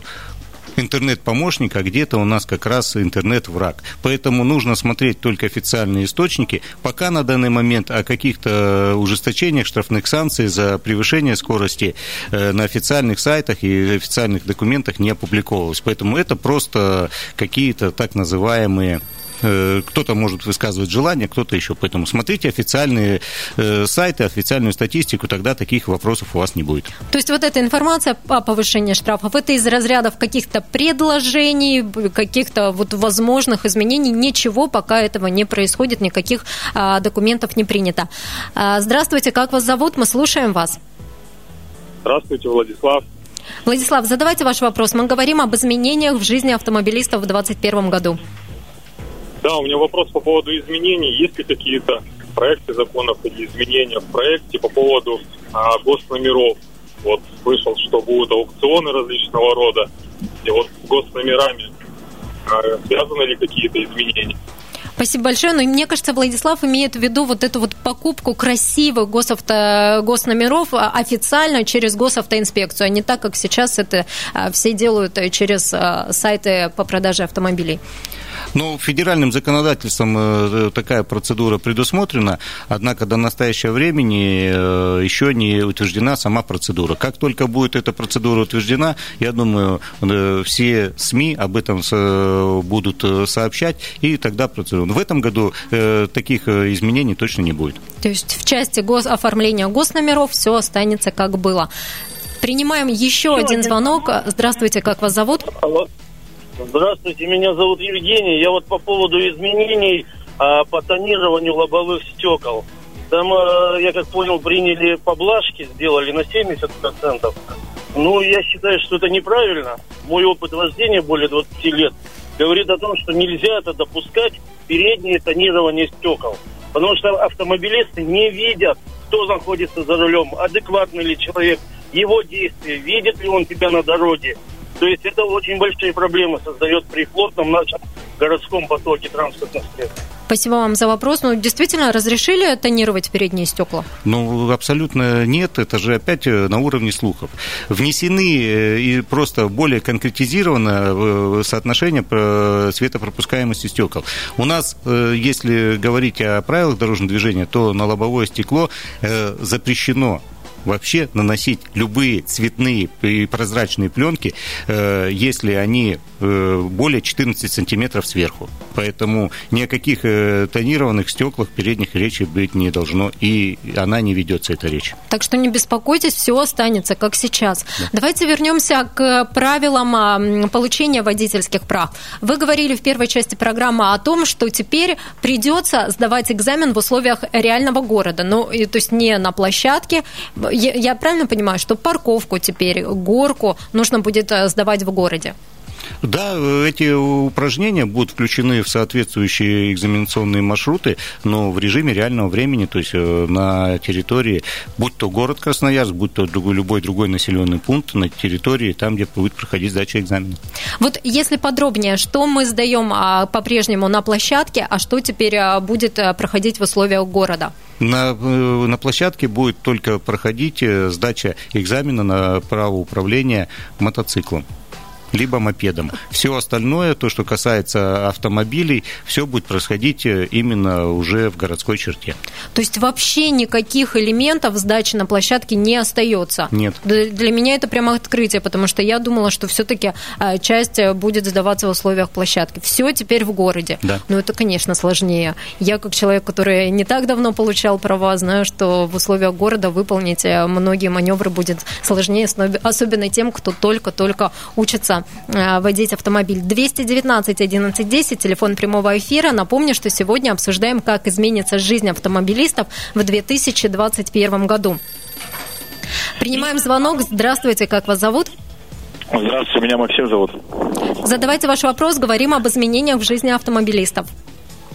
интернет-помощник, 0.80 1.76
а 1.76 1.84
где-то 1.84 2.18
у 2.18 2.26
нас 2.26 2.46
как 2.46 2.66
раз 2.66 2.96
интернет-враг. 2.96 3.84
Поэтому 4.02 4.44
нужно 4.44 4.76
смотреть 4.76 5.20
только 5.20 5.46
официальные 5.46 6.06
источники. 6.06 6.62
Пока 6.82 7.12
на 7.12 7.24
данный 7.24 7.50
момент 7.50 7.92
о 7.92 8.04
каких-то 8.04 8.96
ужесточениях 8.96 9.68
штрафных 9.68 10.08
санкций 10.08 10.48
за 10.48 10.78
превышение 10.78 11.36
скорости 11.36 11.96
э, 12.32 12.52
на 12.52 12.64
официальных 12.64 13.20
сайтах 13.20 13.64
и 13.64 13.96
официальных 13.96 14.46
документах 14.46 15.00
не 15.00 15.10
опубликовалось. 15.10 15.82
Поэтому 15.82 16.18
это 16.18 16.36
просто 16.36 17.10
какие-то 17.36 17.92
так 17.92 18.16
называемые 18.16 19.02
кто-то 19.40 20.16
может 20.16 20.46
высказывать 20.46 20.90
желание, 20.90 21.28
кто-то 21.28 21.56
еще. 21.56 21.76
Поэтому 21.76 22.06
смотрите 22.06 22.50
официальные 22.50 23.22
э, 23.58 23.86
сайты, 23.86 24.24
официальную 24.24 24.74
статистику, 24.74 25.28
тогда 25.28 25.56
таких 25.56 25.88
вопросов 25.88 26.36
у 26.36 26.40
вас 26.40 26.56
не 26.56 26.64
будет. 26.64 26.86
То 27.12 27.18
есть 27.18 27.30
вот 27.30 27.44
эта 27.44 27.60
информация 27.60 28.14
по 28.14 28.42
повышению 28.42 28.96
штрафов, 28.96 29.36
это 29.36 29.54
из 29.54 29.66
разрядов 29.68 30.18
каких-то 30.18 30.62
предложений, 30.62 31.86
каких-то 32.14 32.72
вот 32.72 32.94
возможных 32.94 33.66
изменений, 33.66 34.12
ничего 34.12 34.68
пока 34.68 35.02
этого 35.02 35.28
не 35.28 35.46
происходит, 35.46 36.02
никаких 36.02 36.46
а, 36.74 37.00
документов 37.00 37.56
не 37.58 37.64
принято. 37.64 38.10
А, 38.56 38.82
здравствуйте, 38.82 39.32
как 39.32 39.54
вас 39.54 39.64
зовут? 39.64 39.98
Мы 39.98 40.06
слушаем 40.06 40.54
вас. 40.54 40.80
Здравствуйте, 42.02 42.50
Владислав. 42.50 43.04
Владислав, 43.66 44.06
задавайте 44.06 44.44
ваш 44.44 44.62
вопрос. 44.62 44.94
Мы 44.94 45.08
говорим 45.08 45.42
об 45.42 45.56
изменениях 45.56 46.16
в 46.16 46.24
жизни 46.24 46.52
автомобилистов 46.52 47.22
в 47.22 47.26
2021 47.26 47.90
году. 47.90 48.18
Да, 49.48 49.56
у 49.56 49.64
меня 49.64 49.78
вопрос 49.78 50.12
по 50.12 50.20
поводу 50.20 50.52
изменений. 50.58 51.10
Есть 51.22 51.38
ли 51.38 51.44
какие-то 51.46 52.04
проекты 52.36 52.74
законов 52.74 53.18
или 53.24 53.46
изменения 53.46 53.98
в 53.98 54.06
проекте 54.12 54.60
по 54.60 54.68
поводу 54.68 55.22
а, 55.54 55.80
госномеров? 55.86 56.58
Вот 57.02 57.22
слышал, 57.44 57.74
что 57.78 58.02
будут 58.02 58.30
аукционы 58.30 58.92
различного 58.92 59.56
рода. 59.56 59.90
И 60.44 60.50
вот 60.50 60.68
с 60.68 60.88
госномерами 60.90 61.72
а, 62.46 62.62
связаны 62.88 63.24
ли 63.24 63.38
какие-то 63.38 63.82
изменения? 63.82 64.36
Спасибо 64.96 65.24
большое. 65.24 65.54
Но 65.54 65.64
мне 65.64 65.88
кажется, 65.88 66.12
Владислав 66.12 66.62
имеет 66.66 66.98
в 66.98 67.00
виду 67.00 67.24
вот 67.24 67.46
эту 67.46 67.62
вот 67.62 67.74
покупку 67.74 68.36
красивых 68.36 69.10
госавто... 69.10 70.02
госномеров 70.04 70.74
а, 70.74 70.92
официально 70.94 71.64
через 71.64 71.96
госавтоинспекцию, 71.96 72.88
а 72.88 72.90
не 72.90 73.02
так, 73.02 73.22
как 73.22 73.38
сейчас 73.38 73.80
это 73.80 74.06
а, 74.34 74.52
все 74.52 74.74
делают 74.74 75.18
через 75.32 75.74
сайты 76.12 76.70
по 76.76 76.84
продаже 76.84 77.24
автомобилей. 77.24 77.80
Ну, 78.58 78.80
федеральным 78.80 79.32
законодательством 79.32 80.16
э, 80.18 80.72
такая 80.74 81.04
процедура 81.04 81.60
предусмотрена, 81.60 82.40
однако 82.68 83.06
до 83.06 83.16
настоящего 83.16 83.72
времени 83.72 84.50
э, 84.52 85.02
еще 85.04 85.32
не 85.32 85.62
утверждена 85.62 86.18
сама 86.18 86.42
процедура. 86.42 86.96
Как 86.96 87.18
только 87.18 87.46
будет 87.46 87.76
эта 87.76 87.94
процедура 87.94 88.42
утверждена, 88.42 88.96
я 89.20 89.32
думаю, 89.32 89.80
э, 90.02 90.42
все 90.44 90.92
СМИ 90.98 91.36
об 91.36 91.56
этом 91.56 91.84
будут 92.64 93.30
сообщать, 93.30 93.76
и 94.02 94.18
тогда 94.18 94.48
процедура. 94.48 94.92
В 94.92 94.98
этом 94.98 95.22
году 95.22 95.54
таких 95.70 96.48
изменений 96.48 97.14
точно 97.14 97.44
не 97.44 97.54
будет. 97.54 97.76
То 98.02 98.10
есть 98.10 98.38
в 98.42 98.46
части 98.46 98.80
гос 98.80 99.06
оформления 99.06 99.68
госномеров 99.68 100.32
все 100.32 100.56
останется 100.56 101.12
как 101.12 101.38
было. 101.38 101.70
Принимаем 102.42 102.88
еще 102.88 103.36
один 103.36 103.62
звонок. 103.62 104.10
Здравствуйте, 104.26 104.82
как 104.82 105.04
вас 105.04 105.14
зовут? 105.14 105.44
Алло. 105.62 105.88
Здравствуйте, 106.60 107.28
меня 107.28 107.54
зовут 107.54 107.80
Евгений. 107.80 108.40
Я 108.40 108.50
вот 108.50 108.66
по 108.66 108.80
поводу 108.80 109.20
изменений 109.20 110.08
а, 110.40 110.64
по 110.64 110.82
тонированию 110.82 111.54
лобовых 111.54 112.02
стекол. 112.04 112.66
Там, 113.12 113.32
а, 113.32 113.78
я 113.80 113.94
как 113.94 114.08
понял, 114.08 114.40
приняли 114.40 114.96
поблажки, 114.96 115.70
сделали 115.76 116.12
на 116.12 116.22
70%. 116.22 117.32
Ну, 117.96 118.22
я 118.22 118.42
считаю, 118.42 118.80
что 118.80 118.96
это 118.96 119.08
неправильно. 119.08 119.78
Мой 120.08 120.26
опыт 120.26 120.52
вождения 120.52 121.04
более 121.04 121.30
20 121.30 121.64
лет 121.66 121.94
говорит 122.40 122.70
о 122.72 122.78
том, 122.80 122.98
что 122.98 123.12
нельзя 123.12 123.60
это 123.60 123.74
допускать 123.74 124.34
переднее 124.68 125.20
тонирование 125.20 125.88
стекол. 125.88 126.38
Потому 126.74 126.96
что 126.96 127.24
автомобилисты 127.24 128.02
не 128.02 128.32
видят, 128.32 128.80
кто 129.08 129.26
находится 129.28 129.84
за 129.84 129.96
рулем, 129.96 130.34
адекватный 130.36 131.04
ли 131.04 131.18
человек, 131.20 131.60
его 131.94 132.24
действия, 132.24 132.78
видит 132.78 133.20
ли 133.20 133.30
он 133.30 133.46
тебя 133.46 133.70
на 133.70 133.84
дороге, 133.84 134.38
то 134.80 134.88
есть 134.88 135.06
это 135.06 135.24
очень 135.24 135.58
большие 135.58 135.94
проблемы 135.94 136.40
создает 136.44 136.86
при 136.86 137.06
плотном 137.06 137.52
нашем 137.52 137.80
городском 138.20 138.68
потоке 138.68 139.10
транспортных 139.10 139.64
средств. 139.76 140.04
Спасибо 140.28 140.56
вам 140.56 140.76
за 140.76 140.88
вопрос. 140.88 141.22
Ну, 141.22 141.36
действительно, 141.36 141.94
разрешили 141.94 142.54
тонировать 142.56 143.10
передние 143.12 143.46
стекла? 143.46 143.86
Ну, 144.04 144.52
абсолютно 144.52 145.26
нет. 145.26 145.58
Это 145.58 145.80
же 145.80 145.96
опять 145.96 146.28
э, 146.28 146.50
на 146.50 146.60
уровне 146.60 146.92
слухов. 146.92 147.30
Внесены 147.70 148.44
э, 148.44 148.80
и 148.82 149.00
просто 149.00 149.48
более 149.48 149.80
конкретизировано 149.80 151.40
э, 151.40 151.42
соотношение 151.46 152.04
светопропускаемости 152.74 153.68
стекол. 153.68 154.04
У 154.36 154.44
нас, 154.44 154.76
если 154.86 155.78
говорить 155.78 156.20
о 156.20 156.42
правилах 156.42 156.78
дорожного 156.78 157.08
движения, 157.08 157.46
то 157.46 157.72
на 157.72 157.86
лобовое 157.86 158.26
стекло 158.26 158.70
запрещено 159.02 160.22
вообще 160.68 161.10
наносить 161.14 161.60
любые 161.74 162.22
цветные 162.22 162.90
и 163.02 163.26
прозрачные 163.26 163.90
пленки, 163.90 164.34
э, 164.68 165.10
если 165.12 165.54
они 165.54 165.98
более 166.20 167.02
14 167.02 167.52
сантиметров 167.52 168.06
сверху. 168.06 168.50
Поэтому 168.76 169.32
ни 169.52 169.64
о 169.64 169.68
каких 169.68 170.00
э, 170.04 170.48
тонированных 170.52 171.10
стеклах 171.10 171.50
передних 171.50 171.96
речи 171.96 172.24
быть 172.24 172.56
не 172.56 172.72
должно, 172.72 173.12
и 173.20 173.58
она 173.76 174.02
не 174.02 174.14
ведется, 174.14 174.54
эта 174.54 174.68
речь. 174.68 174.96
Так 175.10 175.24
что 175.24 175.38
не 175.38 175.50
беспокойтесь, 175.50 176.14
все 176.14 176.38
останется 176.38 176.96
как 176.96 177.16
сейчас. 177.16 177.66
Да. 177.80 177.90
Давайте 177.94 178.26
вернемся 178.26 178.90
к 178.94 179.26
правилам 179.34 180.50
получения 180.50 181.02
водительских 181.02 181.62
прав. 181.62 181.92
Вы 182.22 182.38
говорили 182.38 182.76
в 182.76 182.82
первой 182.82 183.08
части 183.08 183.36
программы 183.36 183.94
о 183.94 183.98
том, 183.98 184.26
что 184.26 184.50
теперь 184.50 184.98
придется 185.22 185.90
сдавать 185.90 186.32
экзамен 186.32 186.74
в 186.74 186.78
условиях 186.78 187.24
реального 187.34 187.82
города, 187.82 188.24
ну, 188.24 188.46
то 188.46 188.78
есть 188.78 188.92
не 188.92 189.18
на 189.18 189.32
площадке, 189.32 190.04
я, 190.52 190.74
я 190.74 190.96
правильно 190.96 191.28
понимаю, 191.28 191.60
что 191.60 191.76
парковку 191.76 192.38
теперь, 192.40 192.84
горку 192.84 193.58
нужно 193.74 194.00
будет 194.00 194.32
э, 194.32 194.48
сдавать 194.50 194.84
в 194.84 194.92
городе? 194.92 195.34
Да, 196.02 196.36
эти 196.66 196.94
упражнения 196.94 197.86
будут 197.86 198.12
включены 198.12 198.62
в 198.62 198.70
соответствующие 198.70 199.74
экзаменационные 199.74 200.42
маршруты, 200.42 200.98
но 201.24 201.52
в 201.52 201.60
режиме 201.60 201.94
реального 201.94 202.28
времени, 202.28 202.66
то 202.66 202.80
есть 202.80 202.92
э, 202.94 203.26
на 203.28 203.78
территории, 203.80 204.44
будь 204.78 204.96
то 204.96 205.10
город 205.10 205.40
Красноярск, 205.40 205.94
будь 205.94 206.14
то 206.14 206.26
другой, 206.26 206.56
любой 206.56 206.82
другой 206.82 207.08
населенный 207.08 207.60
пункт 207.60 207.94
на 207.94 208.10
территории, 208.10 208.74
там, 208.74 208.96
где 208.96 209.08
будет 209.16 209.34
проходить 209.34 209.72
сдача 209.72 210.00
экзамена. 210.00 210.36
Вот 210.80 211.00
если 211.04 211.38
подробнее, 211.38 211.98
что 211.98 212.28
мы 212.28 212.46
сдаем 212.46 212.92
а, 212.94 213.26
по-прежнему 213.26 213.88
на 213.88 214.02
площадке, 214.02 214.66
а 214.70 214.80
что 214.80 215.00
теперь 215.00 215.36
а, 215.36 215.60
будет 215.60 216.00
а, 216.00 216.14
проходить 216.14 216.60
в 216.60 216.64
условиях 216.64 217.06
города? 217.08 217.54
На, 217.80 218.18
э, 218.20 218.66
на 218.68 218.78
площадке 218.78 219.28
будет 219.28 219.60
только 219.62 220.00
проходить 220.00 220.64
э, 220.64 220.90
сдача 220.90 221.36
экзамена 221.54 222.04
на 222.04 222.42
право 222.42 222.76
управления 222.76 223.50
мотоциклом 223.80 224.46
либо 225.12 225.40
мопедом. 225.40 225.92
Все 226.12 226.36
остальное, 226.36 226.96
то, 226.96 227.10
что 227.10 227.24
касается 227.24 228.08
автомобилей, 228.08 228.84
все 229.06 229.26
будет 229.26 229.46
происходить 229.46 230.06
э, 230.06 230.28
именно 230.32 230.92
уже 230.92 231.30
в 231.30 231.38
городской 231.38 231.78
черте. 231.78 232.16
То 232.54 232.62
есть 232.62 232.78
вообще 232.78 233.30
никаких 233.30 233.96
элементов 233.96 234.56
сдачи 234.58 234.96
на 234.96 235.06
площадке 235.06 235.56
не 235.56 235.76
остается? 235.76 236.48
Нет. 236.52 236.76
Для 236.84 237.32
меня 237.32 237.56
это 237.56 237.68
прямо 237.68 237.96
открытие, 237.96 238.42
потому 238.42 238.68
что 238.68 238.82
я 238.82 239.00
думала, 239.00 239.32
что 239.32 239.48
все-таки 239.48 239.94
э, 240.20 240.38
часть 240.40 240.80
э, 240.80 240.94
будет 240.94 241.26
сдаваться 241.26 241.68
в 241.68 241.72
условиях 241.72 242.10
площадки. 242.10 242.60
Все 242.60 242.92
теперь 242.92 243.24
в 243.26 243.32
городе. 243.32 243.80
Да. 243.82 244.00
Но 244.08 244.20
это, 244.20 244.34
конечно, 244.34 244.76
сложнее. 244.76 245.36
Я, 245.60 245.78
как 245.78 245.94
человек, 245.94 246.24
который 246.24 246.70
не 246.70 246.84
так 246.84 247.08
давно 247.08 247.34
получал 247.34 247.80
права, 247.80 248.18
знаю, 248.18 248.46
что 248.46 248.88
в 248.88 248.96
условиях 248.96 249.34
города 249.34 249.70
выполнить 249.70 250.24
многие 250.26 250.90
маневры 250.90 251.30
будет 251.30 251.60
сложнее, 251.84 252.28
особенно 252.64 253.10
тем, 253.10 253.32
кто 253.32 253.52
только-только 253.52 254.32
учится 254.56 254.97
Э, 255.28 255.60
водить 255.60 255.94
автомобиль. 255.94 256.42
219 256.42 257.42
11 257.42 257.88
10, 257.88 258.20
телефон 258.20 258.56
прямого 258.56 258.98
эфира. 258.98 259.32
Напомню, 259.32 259.74
что 259.74 259.90
сегодня 259.90 260.32
обсуждаем, 260.32 260.82
как 260.82 261.08
изменится 261.08 261.60
жизнь 261.60 261.90
автомобилистов 261.90 262.68
в 262.94 263.04
2021 263.04 264.48
году. 264.48 264.78
Принимаем 266.20 266.58
звонок. 266.58 267.02
Здравствуйте, 267.02 267.68
как 267.68 267.88
вас 267.88 268.00
зовут? 268.00 268.30
Здравствуйте, 269.08 269.66
меня 269.66 269.78
Максим 269.78 270.08
зовут. 270.08 270.32
Задавайте 271.04 271.48
ваш 271.48 271.64
вопрос, 271.64 271.98
говорим 271.98 272.34
об 272.34 272.46
изменениях 272.48 273.00
в 273.00 273.04
жизни 273.04 273.30
автомобилистов. 273.30 274.08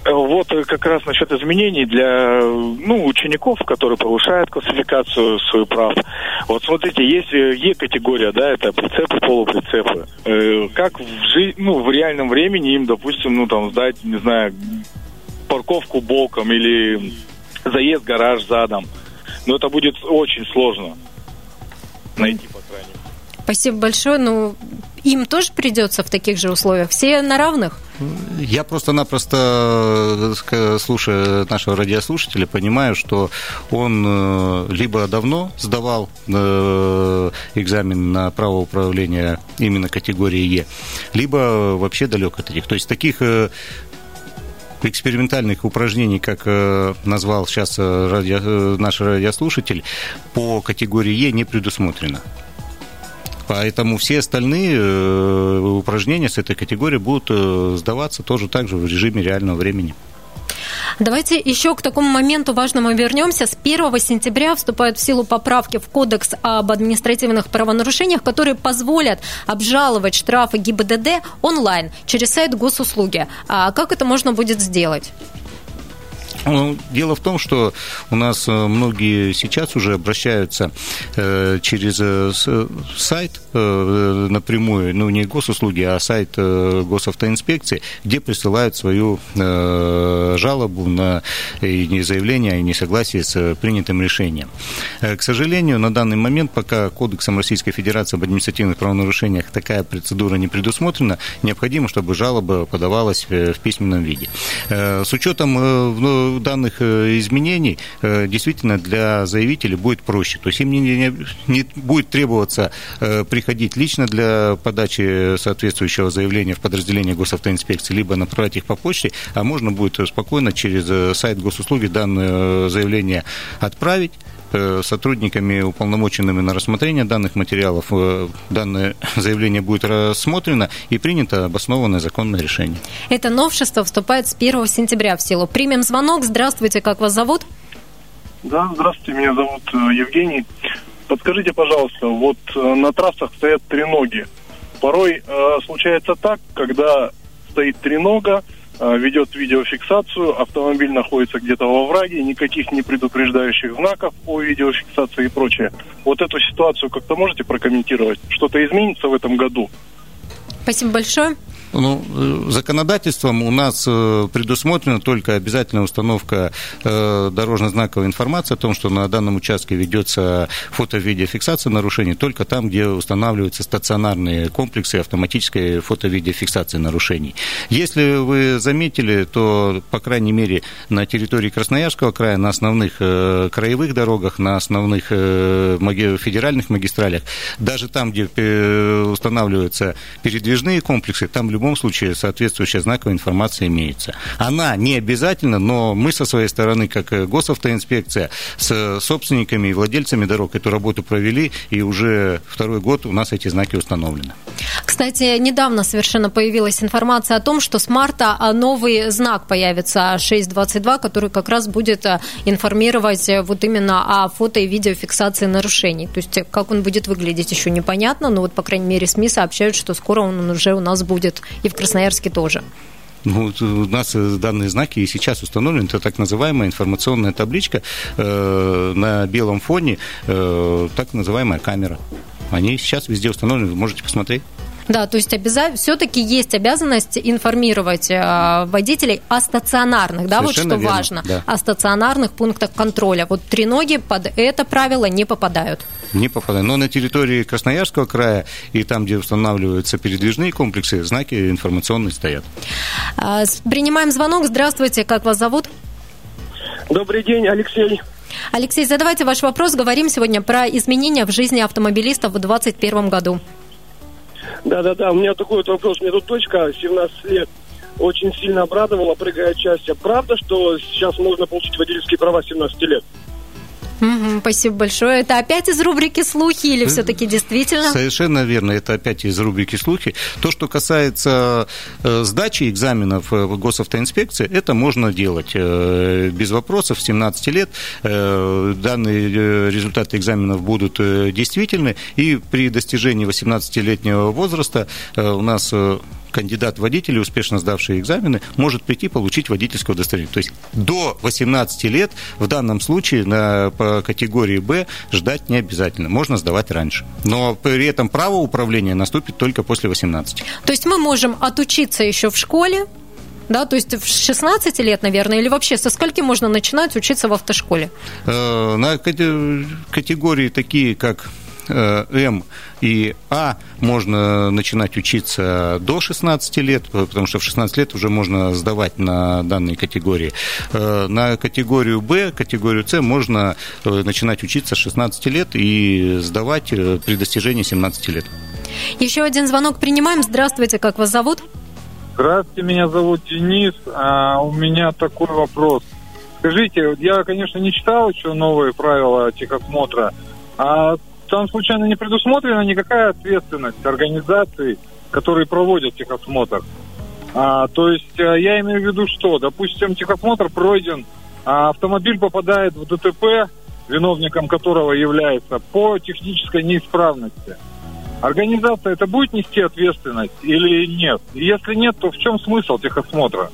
Вот 0.04 0.48
как 0.48 0.84
раз 0.86 1.04
насчет 1.06 1.30
изменений 1.30 1.86
для 1.86 2.40
ну, 2.40 3.06
учеников, 3.06 3.60
которые 3.64 3.96
повышают 3.96 4.50
классификацию 4.50 5.38
свою 5.38 5.66
прав. 5.66 5.94
Вот 6.48 6.64
смотрите, 6.64 7.04
есть 7.04 7.32
э, 7.32 7.54
Е-категория, 7.54 8.32
да, 8.32 8.52
это 8.52 8.72
прицепы, 8.72 9.20
полуприцепы. 9.20 10.06
Э, 10.24 10.68
как 10.74 10.98
в, 10.98 11.06
жи- 11.32 11.54
ну, 11.56 11.82
в 11.84 11.90
реальном 11.92 12.28
времени 12.28 12.74
им, 12.74 12.84
допустим, 12.84 13.36
ну 13.36 13.46
там 13.46 13.70
сдать, 13.70 14.02
не 14.02 14.18
знаю, 14.18 14.52
парковку 15.46 16.00
боком 16.00 16.52
или 16.52 17.12
заезд 17.64 18.04
гараж 18.04 18.44
задом. 18.46 18.86
Но 19.46 19.56
это 19.56 19.68
будет 19.68 19.94
очень 20.04 20.44
сложно 20.46 20.96
найти, 22.16 22.48
по 22.48 22.60
крайней 22.68 22.88
мере. 22.88 23.01
Спасибо 23.52 23.76
большое. 23.76 24.16
Ну, 24.16 24.56
им 25.04 25.26
тоже 25.26 25.52
придется 25.54 26.02
в 26.02 26.08
таких 26.08 26.38
же 26.38 26.50
условиях? 26.50 26.88
Все 26.88 27.20
на 27.20 27.36
равных? 27.36 27.78
Я 28.38 28.64
просто-напросто, 28.64 30.34
э, 30.50 30.78
слушая 30.80 31.46
нашего 31.50 31.76
радиослушателя, 31.76 32.46
понимаю, 32.46 32.94
что 32.94 33.30
он 33.70 34.04
э, 34.06 34.66
либо 34.70 35.06
давно 35.06 35.52
сдавал 35.58 36.08
э, 36.28 37.30
экзамен 37.54 38.12
на 38.12 38.30
право 38.30 38.56
управления 38.56 39.38
именно 39.58 39.90
категории 39.90 40.46
Е, 40.46 40.66
либо 41.12 41.76
вообще 41.76 42.06
далек 42.06 42.38
от 42.38 42.48
этих. 42.48 42.66
То 42.66 42.74
есть 42.74 42.88
таких 42.88 43.16
экспериментальных 44.82 45.66
упражнений, 45.66 46.20
как 46.20 46.46
назвал 47.04 47.46
сейчас 47.46 47.78
радио, 47.78 48.78
наш 48.78 49.02
радиослушатель, 49.02 49.84
по 50.32 50.62
категории 50.62 51.12
Е 51.12 51.32
не 51.32 51.44
предусмотрено. 51.44 52.22
Поэтому 53.48 53.96
все 53.98 54.18
остальные 54.18 54.76
э, 54.78 55.58
упражнения 55.58 56.28
с 56.28 56.38
этой 56.38 56.54
категории 56.54 56.98
будут 56.98 57.24
э, 57.30 57.76
сдаваться 57.78 58.22
тоже 58.22 58.48
так 58.48 58.68
же 58.68 58.76
в 58.76 58.86
режиме 58.86 59.22
реального 59.22 59.56
времени. 59.56 59.94
Давайте 60.98 61.38
еще 61.38 61.74
к 61.74 61.82
такому 61.82 62.08
моменту 62.08 62.52
важному 62.52 62.92
вернемся. 62.92 63.46
С 63.46 63.56
1 63.62 63.98
сентября 63.98 64.54
вступают 64.54 64.98
в 64.98 65.00
силу 65.00 65.24
поправки 65.24 65.78
в 65.78 65.88
Кодекс 65.88 66.34
об 66.42 66.70
административных 66.70 67.48
правонарушениях, 67.48 68.22
которые 68.22 68.54
позволят 68.54 69.20
обжаловать 69.46 70.14
штрафы 70.14 70.58
ГИБДД 70.58 71.22
онлайн 71.40 71.90
через 72.06 72.30
сайт 72.30 72.54
госуслуги. 72.54 73.26
А 73.48 73.72
как 73.72 73.92
это 73.92 74.04
можно 74.04 74.32
будет 74.32 74.60
сделать? 74.60 75.12
Ну, 76.44 76.76
дело 76.90 77.14
в 77.14 77.20
том, 77.20 77.38
что 77.38 77.72
у 78.10 78.16
нас 78.16 78.48
э, 78.48 78.52
многие 78.52 79.32
сейчас 79.32 79.76
уже 79.76 79.94
обращаются 79.94 80.72
э, 81.16 81.60
через 81.62 82.00
э, 82.00 82.32
сайт 82.96 83.40
напрямую, 83.52 84.96
ну 84.96 85.10
не 85.10 85.24
госуслуги, 85.26 85.82
а 85.82 86.00
сайт 86.00 86.36
госавтоинспекции, 86.36 87.82
где 88.02 88.18
присылают 88.18 88.74
свою 88.74 89.20
жалобу 89.34 90.88
на 90.88 91.22
заявление 91.60 92.54
о 92.54 92.60
несогласии 92.62 93.20
с 93.20 93.54
принятым 93.56 94.00
решением. 94.00 94.48
К 95.00 95.20
сожалению, 95.20 95.78
на 95.78 95.92
данный 95.92 96.16
момент, 96.16 96.50
пока 96.52 96.88
Кодексом 96.88 97.36
Российской 97.36 97.72
Федерации 97.72 98.16
об 98.16 98.22
административных 98.22 98.78
правонарушениях 98.78 99.50
такая 99.50 99.82
процедура 99.82 100.36
не 100.36 100.48
предусмотрена, 100.48 101.18
необходимо, 101.42 101.88
чтобы 101.88 102.14
жалоба 102.14 102.64
подавалась 102.64 103.26
в 103.28 103.58
письменном 103.60 104.02
виде. 104.02 104.30
С 104.70 105.12
учетом 105.12 106.31
данных 106.40 106.76
э, 106.80 107.18
изменений 107.18 107.78
э, 108.02 108.26
действительно 108.26 108.78
для 108.78 109.26
заявителей 109.26 109.76
будет 109.76 110.02
проще. 110.02 110.38
То 110.38 110.48
есть 110.48 110.60
им 110.60 110.70
не, 110.70 110.80
не, 110.80 111.12
не 111.46 111.66
будет 111.76 112.08
требоваться 112.08 112.70
э, 113.00 113.24
приходить 113.24 113.76
лично 113.76 114.06
для 114.06 114.56
подачи 114.62 115.36
соответствующего 115.36 116.10
заявления 116.10 116.54
в 116.54 116.60
подразделение 116.60 117.14
госавтоинспекции, 117.14 117.94
либо 117.94 118.16
направлять 118.16 118.56
их 118.56 118.64
по 118.64 118.76
почте, 118.76 119.12
а 119.34 119.44
можно 119.44 119.70
будет 119.70 119.98
спокойно 120.08 120.52
через 120.52 121.16
сайт 121.16 121.40
госуслуги 121.40 121.86
данное 121.86 122.68
заявление 122.68 123.24
отправить, 123.60 124.12
сотрудниками, 124.82 125.60
уполномоченными 125.60 126.40
на 126.40 126.54
рассмотрение 126.54 127.04
данных 127.04 127.36
материалов, 127.36 127.92
данное 128.50 128.94
заявление 129.16 129.62
будет 129.62 129.84
рассмотрено 129.84 130.70
и 130.90 130.98
принято 130.98 131.46
обоснованное 131.46 132.00
законное 132.00 132.40
решение. 132.40 132.78
Это 133.08 133.30
новшество 133.30 133.84
вступает 133.84 134.28
с 134.28 134.34
1 134.34 134.66
сентября 134.66 135.16
в 135.16 135.22
силу. 135.22 135.46
Примем 135.46 135.82
звонок. 135.82 136.24
Здравствуйте, 136.24 136.80
как 136.80 137.00
вас 137.00 137.12
зовут? 137.12 137.46
Да, 138.42 138.70
здравствуйте, 138.74 139.12
меня 139.12 139.34
зовут 139.34 139.62
э, 139.72 139.76
Евгений. 139.94 140.44
Подскажите, 141.06 141.52
пожалуйста, 141.52 142.08
вот 142.08 142.38
э, 142.56 142.74
на 142.74 142.92
трассах 142.92 143.32
стоят 143.36 143.62
треноги. 143.68 144.26
Порой 144.80 145.22
э, 145.24 145.58
случается 145.64 146.14
так, 146.14 146.40
когда 146.54 147.10
стоит 147.50 147.76
тренога, 147.78 148.42
Э, 148.42 148.61
ведет 148.80 149.34
видеофиксацию, 149.34 150.40
автомобиль 150.40 150.90
находится 150.90 151.38
где-то 151.38 151.66
во 151.66 151.86
враге, 151.86 152.22
никаких 152.22 152.72
не 152.72 152.82
предупреждающих 152.82 153.74
знаков 153.74 154.14
о 154.26 154.40
видеофиксации 154.40 155.26
и 155.26 155.28
прочее. 155.28 155.72
Вот 156.04 156.20
эту 156.20 156.38
ситуацию 156.40 156.90
как-то 156.90 157.14
можете 157.14 157.44
прокомментировать? 157.44 158.18
Что-то 158.28 158.64
изменится 158.64 159.08
в 159.08 159.14
этом 159.14 159.36
году? 159.36 159.70
Спасибо 160.62 160.92
большое. 160.92 161.36
Ну, 161.72 162.04
э, 162.14 162.50
законодательством 162.50 163.42
у 163.42 163.50
нас 163.50 163.84
э, 163.88 164.28
предусмотрена 164.32 165.00
только 165.00 165.36
обязательная 165.36 165.82
установка 165.82 166.52
э, 166.84 167.30
дорожно-знаковой 167.32 168.06
информации 168.06 168.54
о 168.54 168.56
том, 168.58 168.74
что 168.74 168.90
на 168.90 169.08
данном 169.08 169.36
участке 169.36 169.74
ведется 169.74 170.48
фото-видеофиксация 170.70 171.70
нарушений 171.70 172.14
только 172.14 172.44
там, 172.44 172.68
где 172.68 172.86
устанавливаются 172.86 173.62
стационарные 173.62 174.50
комплексы 174.50 174.96
автоматической 174.96 175.80
фото-видеофиксации 175.80 176.76
нарушений. 176.76 177.34
Если 177.70 178.16
вы 178.16 178.58
заметили, 178.58 179.24
то, 179.24 179.82
по 179.90 179.98
крайней 179.98 180.32
мере, 180.32 180.62
на 180.90 181.06
территории 181.06 181.48
Красноярского 181.48 182.12
края, 182.12 182.36
на 182.36 182.50
основных 182.50 182.98
краевых 182.98 183.94
дорогах, 183.94 184.38
на 184.38 184.56
основных 184.56 185.06
федеральных 185.06 186.68
магистралях, 186.70 187.22
даже 187.58 187.88
там, 187.88 188.12
где 188.12 188.24
устанавливаются 188.24 189.94
передвижные 190.22 190.80
комплексы, 190.80 191.28
там 191.28 191.48
в 191.48 191.52
любом 191.62 191.76
случае 191.76 192.14
соответствующая 192.16 192.80
знаковая 192.80 193.14
информация 193.14 193.68
имеется. 193.68 194.14
Она 194.38 194.74
не 194.76 194.96
обязательно, 194.96 195.60
но 195.60 195.94
мы 195.94 196.10
со 196.10 196.24
своей 196.24 196.48
стороны, 196.48 196.88
как 196.88 197.28
госавтоинспекция, 197.28 198.30
с 198.56 198.98
собственниками 199.00 199.68
и 199.68 199.72
владельцами 199.72 200.24
дорог 200.24 200.56
эту 200.56 200.70
работу 200.70 201.04
провели, 201.04 201.52
и 201.70 201.82
уже 201.82 202.40
второй 202.48 202.80
год 202.80 203.06
у 203.06 203.12
нас 203.12 203.32
эти 203.32 203.48
знаки 203.48 203.76
установлены. 203.76 204.32
Кстати, 204.84 205.38
недавно 205.38 205.84
совершенно 205.84 206.30
появилась 206.30 206.82
информация 206.82 207.36
о 207.36 207.40
том, 207.40 207.60
что 207.60 207.78
с 207.78 207.88
марта 207.88 208.36
а, 208.38 208.52
новый 208.52 209.10
знак 209.10 209.46
появится 209.46 210.18
622, 210.18 210.98
который 210.98 211.30
как 211.30 211.48
раз 211.48 211.68
будет 211.68 212.06
а, 212.06 212.20
информировать 212.44 213.28
э, 213.28 213.42
вот 213.42 213.64
именно 213.64 214.24
о 214.24 214.28
фото 214.28 214.60
и 214.60 214.66
видеофиксации 214.66 215.46
нарушений. 215.46 216.06
То 216.06 216.18
есть 216.18 216.38
как 216.50 216.70
он 216.70 216.82
будет 216.82 217.06
выглядеть 217.06 217.52
еще 217.52 217.70
непонятно, 217.70 218.30
но 218.30 218.40
вот 218.40 218.52
по 218.52 218.62
крайней 218.62 218.86
мере 218.86 219.06
СМИ 219.06 219.28
сообщают, 219.28 219.76
что 219.76 219.94
скоро 219.94 220.20
он 220.20 220.50
уже 220.50 220.74
у 220.74 220.80
нас 220.80 221.02
будет 221.02 221.42
и 221.62 221.68
в 221.68 221.74
Красноярске 221.74 222.30
тоже. 222.30 222.62
Ну, 223.24 223.52
у 223.60 223.64
нас 223.86 224.14
данные 224.14 224.68
знаки 224.68 224.98
и 224.98 225.06
сейчас 225.06 225.42
установлены. 225.42 225.86
Это 225.86 226.00
так 226.00 226.18
называемая 226.18 226.66
информационная 226.66 227.32
табличка 227.32 227.82
э, 228.16 228.92
на 228.96 229.26
белом 229.26 229.60
фоне, 229.60 229.98
э, 230.26 230.88
так 230.96 231.14
называемая 231.14 231.60
камера. 231.60 231.98
Они 232.50 232.76
сейчас 232.78 233.08
везде 233.08 233.30
установлены, 233.30 233.74
можете 233.74 234.02
посмотреть. 234.02 234.42
Да, 234.92 235.06
то 235.06 235.16
есть 235.16 235.32
обяза... 235.32 235.72
все-таки 235.74 236.20
есть 236.20 236.54
обязанность 236.54 237.16
информировать 237.16 238.10
э, 238.10 238.66
водителей 238.66 239.22
о 239.28 239.40
стационарных, 239.40 240.28
да, 240.28 240.42
вот 240.42 240.52
что 240.52 240.64
верно, 240.64 240.86
важно, 240.86 241.22
да. 241.24 241.42
о 241.46 241.56
стационарных 241.56 242.32
пунктах 242.32 242.72
контроля. 242.72 243.26
Вот 243.26 243.40
треноги 243.42 243.96
под 243.96 244.30
это 244.36 244.66
правило 244.66 245.06
не 245.06 245.24
попадают. 245.24 245.80
Не 246.12 246.28
попадают. 246.28 246.68
Но 246.68 246.76
на 246.76 246.88
территории 246.88 247.42
Красноярского 247.42 248.04
края 248.04 248.44
и 248.74 248.84
там, 248.84 249.06
где 249.06 249.16
устанавливаются 249.16 249.96
передвижные 249.96 250.52
комплексы, 250.52 251.02
знаки 251.04 251.50
информационные 251.50 252.12
стоят. 252.12 252.44
А, 253.16 253.44
принимаем 253.64 254.10
звонок. 254.10 254.44
Здравствуйте, 254.44 255.04
как 255.04 255.24
вас 255.24 255.38
зовут? 255.38 255.70
Добрый 256.90 257.22
день, 257.22 257.48
Алексей. 257.48 258.02
Алексей, 258.52 258.84
задавайте 258.84 259.24
ваш 259.24 259.42
вопрос. 259.42 259.74
Говорим 259.74 260.10
сегодня 260.10 260.42
про 260.42 260.66
изменения 260.66 261.24
в 261.24 261.30
жизни 261.30 261.60
автомобилистов 261.60 262.32
в 262.32 262.38
2021 262.38 263.08
году. 263.08 263.40
Да-да-да, 264.64 265.10
у 265.10 265.14
меня 265.14 265.34
такой 265.34 265.58
вот 265.58 265.68
вопрос. 265.68 266.00
Меня 266.00 266.12
тут 266.12 266.26
дочка 266.26 266.72
17 266.72 267.24
лет 267.24 267.48
очень 267.98 268.32
сильно 268.34 268.62
обрадовала, 268.62 269.14
прыгая 269.14 269.50
от. 269.50 269.94
Правда, 269.94 270.36
что 270.36 270.78
сейчас 270.78 271.18
можно 271.18 271.46
получить 271.46 271.78
водительские 271.78 272.18
права 272.18 272.42
17 272.42 272.80
лет? 272.82 273.04
Угу, 274.02 274.40
спасибо 274.40 274.74
большое. 274.74 275.20
Это 275.20 275.38
опять 275.38 275.68
из 275.68 275.80
рубрики 275.80 276.24
«Слухи» 276.24 276.66
или 276.66 276.86
все-таки 276.86 277.24
действительно? 277.24 277.92
Совершенно 277.92 278.42
верно, 278.42 278.72
это 278.72 278.94
опять 278.94 279.24
из 279.24 279.38
рубрики 279.38 279.76
«Слухи». 279.76 280.16
То, 280.40 280.50
что 280.50 280.66
касается 280.66 281.68
э, 282.02 282.24
сдачи 282.24 282.68
экзаменов 282.68 283.30
в 283.30 283.56
госавтоинспекции, 283.56 284.50
это 284.52 284.74
можно 284.74 285.12
делать 285.12 285.52
э, 285.54 286.30
без 286.32 286.50
вопросов, 286.50 287.00
17 287.00 287.46
лет. 287.48 287.70
Э, 288.02 288.74
данные 288.76 289.70
результаты 289.70 290.16
экзаменов 290.16 290.62
будут 290.62 290.94
действительны, 291.32 291.94
и 292.16 292.40
при 292.50 292.70
достижении 292.70 293.24
18-летнего 293.24 294.32
возраста 294.32 294.88
у 295.16 295.42
нас 295.42 295.72
кандидат 296.32 296.78
водителя, 296.78 297.20
успешно 297.20 297.58
сдавший 297.58 298.00
экзамены, 298.00 298.40
может 298.56 298.82
прийти 298.82 299.08
получить 299.08 299.48
водительское 299.48 299.94
удостоверение. 299.94 300.32
То 300.32 300.38
есть 300.38 300.52
до 300.72 301.16
18 301.22 301.84
лет 301.84 302.10
в 302.38 302.48
данном 302.48 302.80
случае 302.80 303.24
на, 303.24 303.70
по 303.70 304.02
категории 304.02 304.58
Б 304.58 304.86
ждать 305.12 305.48
не 305.48 305.58
обязательно. 305.58 306.08
Можно 306.08 306.36
сдавать 306.36 306.70
раньше. 306.70 307.04
Но 307.24 307.54
при 307.54 307.86
этом 307.86 308.08
право 308.08 308.36
управления 308.36 308.94
наступит 308.94 309.36
только 309.36 309.62
после 309.62 309.88
18. 309.88 310.42
То 310.64 310.72
есть 310.72 310.86
мы 310.86 310.98
можем 310.98 311.36
отучиться 311.40 312.02
еще 312.02 312.30
в 312.30 312.36
школе, 312.36 312.86
да, 313.48 313.66
то 313.66 313.76
есть 313.76 313.94
в 313.94 314.06
16 314.06 314.78
лет, 314.78 315.02
наверное, 315.02 315.38
или 315.38 315.48
вообще 315.48 315.76
со 315.76 315.90
скольки 315.90 316.20
можно 316.20 316.48
начинать 316.48 316.96
учиться 316.96 317.28
в 317.28 317.32
автошколе? 317.32 317.90
Э, 318.26 318.76
на 318.76 318.98
категории 318.98 320.48
такие, 320.48 320.94
как 320.94 321.30
М 321.68 322.44
и 322.80 323.14
А 323.30 323.56
можно 323.80 324.50
начинать 324.50 324.96
учиться 324.96 325.78
до 325.80 326.00
16 326.00 326.56
лет, 326.58 326.84
потому 326.90 327.26
что 327.26 327.38
в 327.38 327.44
16 327.44 327.76
лет 327.76 327.94
уже 327.94 328.08
можно 328.08 328.54
сдавать 328.54 328.98
на 328.98 329.42
данные 329.42 329.76
категории. 329.76 330.32
Э, 330.72 331.06
на 331.08 331.36
категорию 331.36 332.00
Б, 332.00 332.32
категорию 332.32 332.86
С 332.86 333.00
можно 333.00 333.56
э, 333.84 334.02
начинать 334.04 334.42
учиться 334.42 334.74
с 334.74 334.78
16 334.78 335.26
лет 335.26 335.48
и 335.54 336.18
сдавать 336.20 336.70
при 336.70 337.16
достижении 337.16 337.62
17 337.62 338.08
лет. 338.08 338.24
Еще 338.98 339.22
один 339.22 339.46
звонок 339.46 339.78
принимаем. 339.78 340.22
Здравствуйте, 340.22 340.78
как 340.78 340.98
вас 340.98 341.10
зовут? 341.10 341.42
Здравствуйте, 342.14 342.62
меня 342.62 342.88
зовут 342.88 343.22
Денис. 343.24 343.74
А 343.94 344.40
у 344.40 344.52
меня 344.52 344.92
такой 344.92 345.28
вопрос. 345.28 345.82
Скажите, 346.38 346.94
я, 346.98 347.22
конечно, 347.24 347.58
не 347.58 347.72
читал 347.72 348.10
еще 348.10 348.32
новые 348.32 348.72
правила 348.72 349.30
техосмотра, 349.30 350.12
а 350.58 350.96
там 351.32 351.48
случайно 351.48 351.86
не 351.86 351.96
предусмотрена 351.96 352.60
никакая 352.60 353.08
ответственность 353.08 353.86
организаций, 353.86 354.78
которые 355.10 355.46
проводят 355.46 355.94
техосмотр. 355.94 356.60
А, 357.34 357.68
то 357.68 357.88
есть 357.88 358.20
а, 358.20 358.34
я 358.34 358.60
имею 358.60 358.82
в 358.82 358.84
виду, 358.84 359.06
что, 359.06 359.38
допустим, 359.38 359.94
техосмотр 359.94 360.50
пройден, 360.50 361.06
а 361.46 361.70
автомобиль 361.70 362.18
попадает 362.18 362.74
в 362.74 362.84
ДТП, 362.84 363.50
виновником 363.88 364.46
которого 364.46 364.92
является 364.92 365.58
по 365.58 365.98
технической 365.98 366.62
неисправности. 366.64 367.56
Организация 368.20 368.92
это 368.92 369.06
будет 369.06 369.32
нести 369.32 369.62
ответственность 369.62 370.34
или 370.42 370.84
нет? 370.84 371.22
Если 371.32 371.74
нет, 371.74 371.96
то 371.98 372.10
в 372.10 372.18
чем 372.18 372.38
смысл 372.40 372.76
техосмотра? 372.76 373.50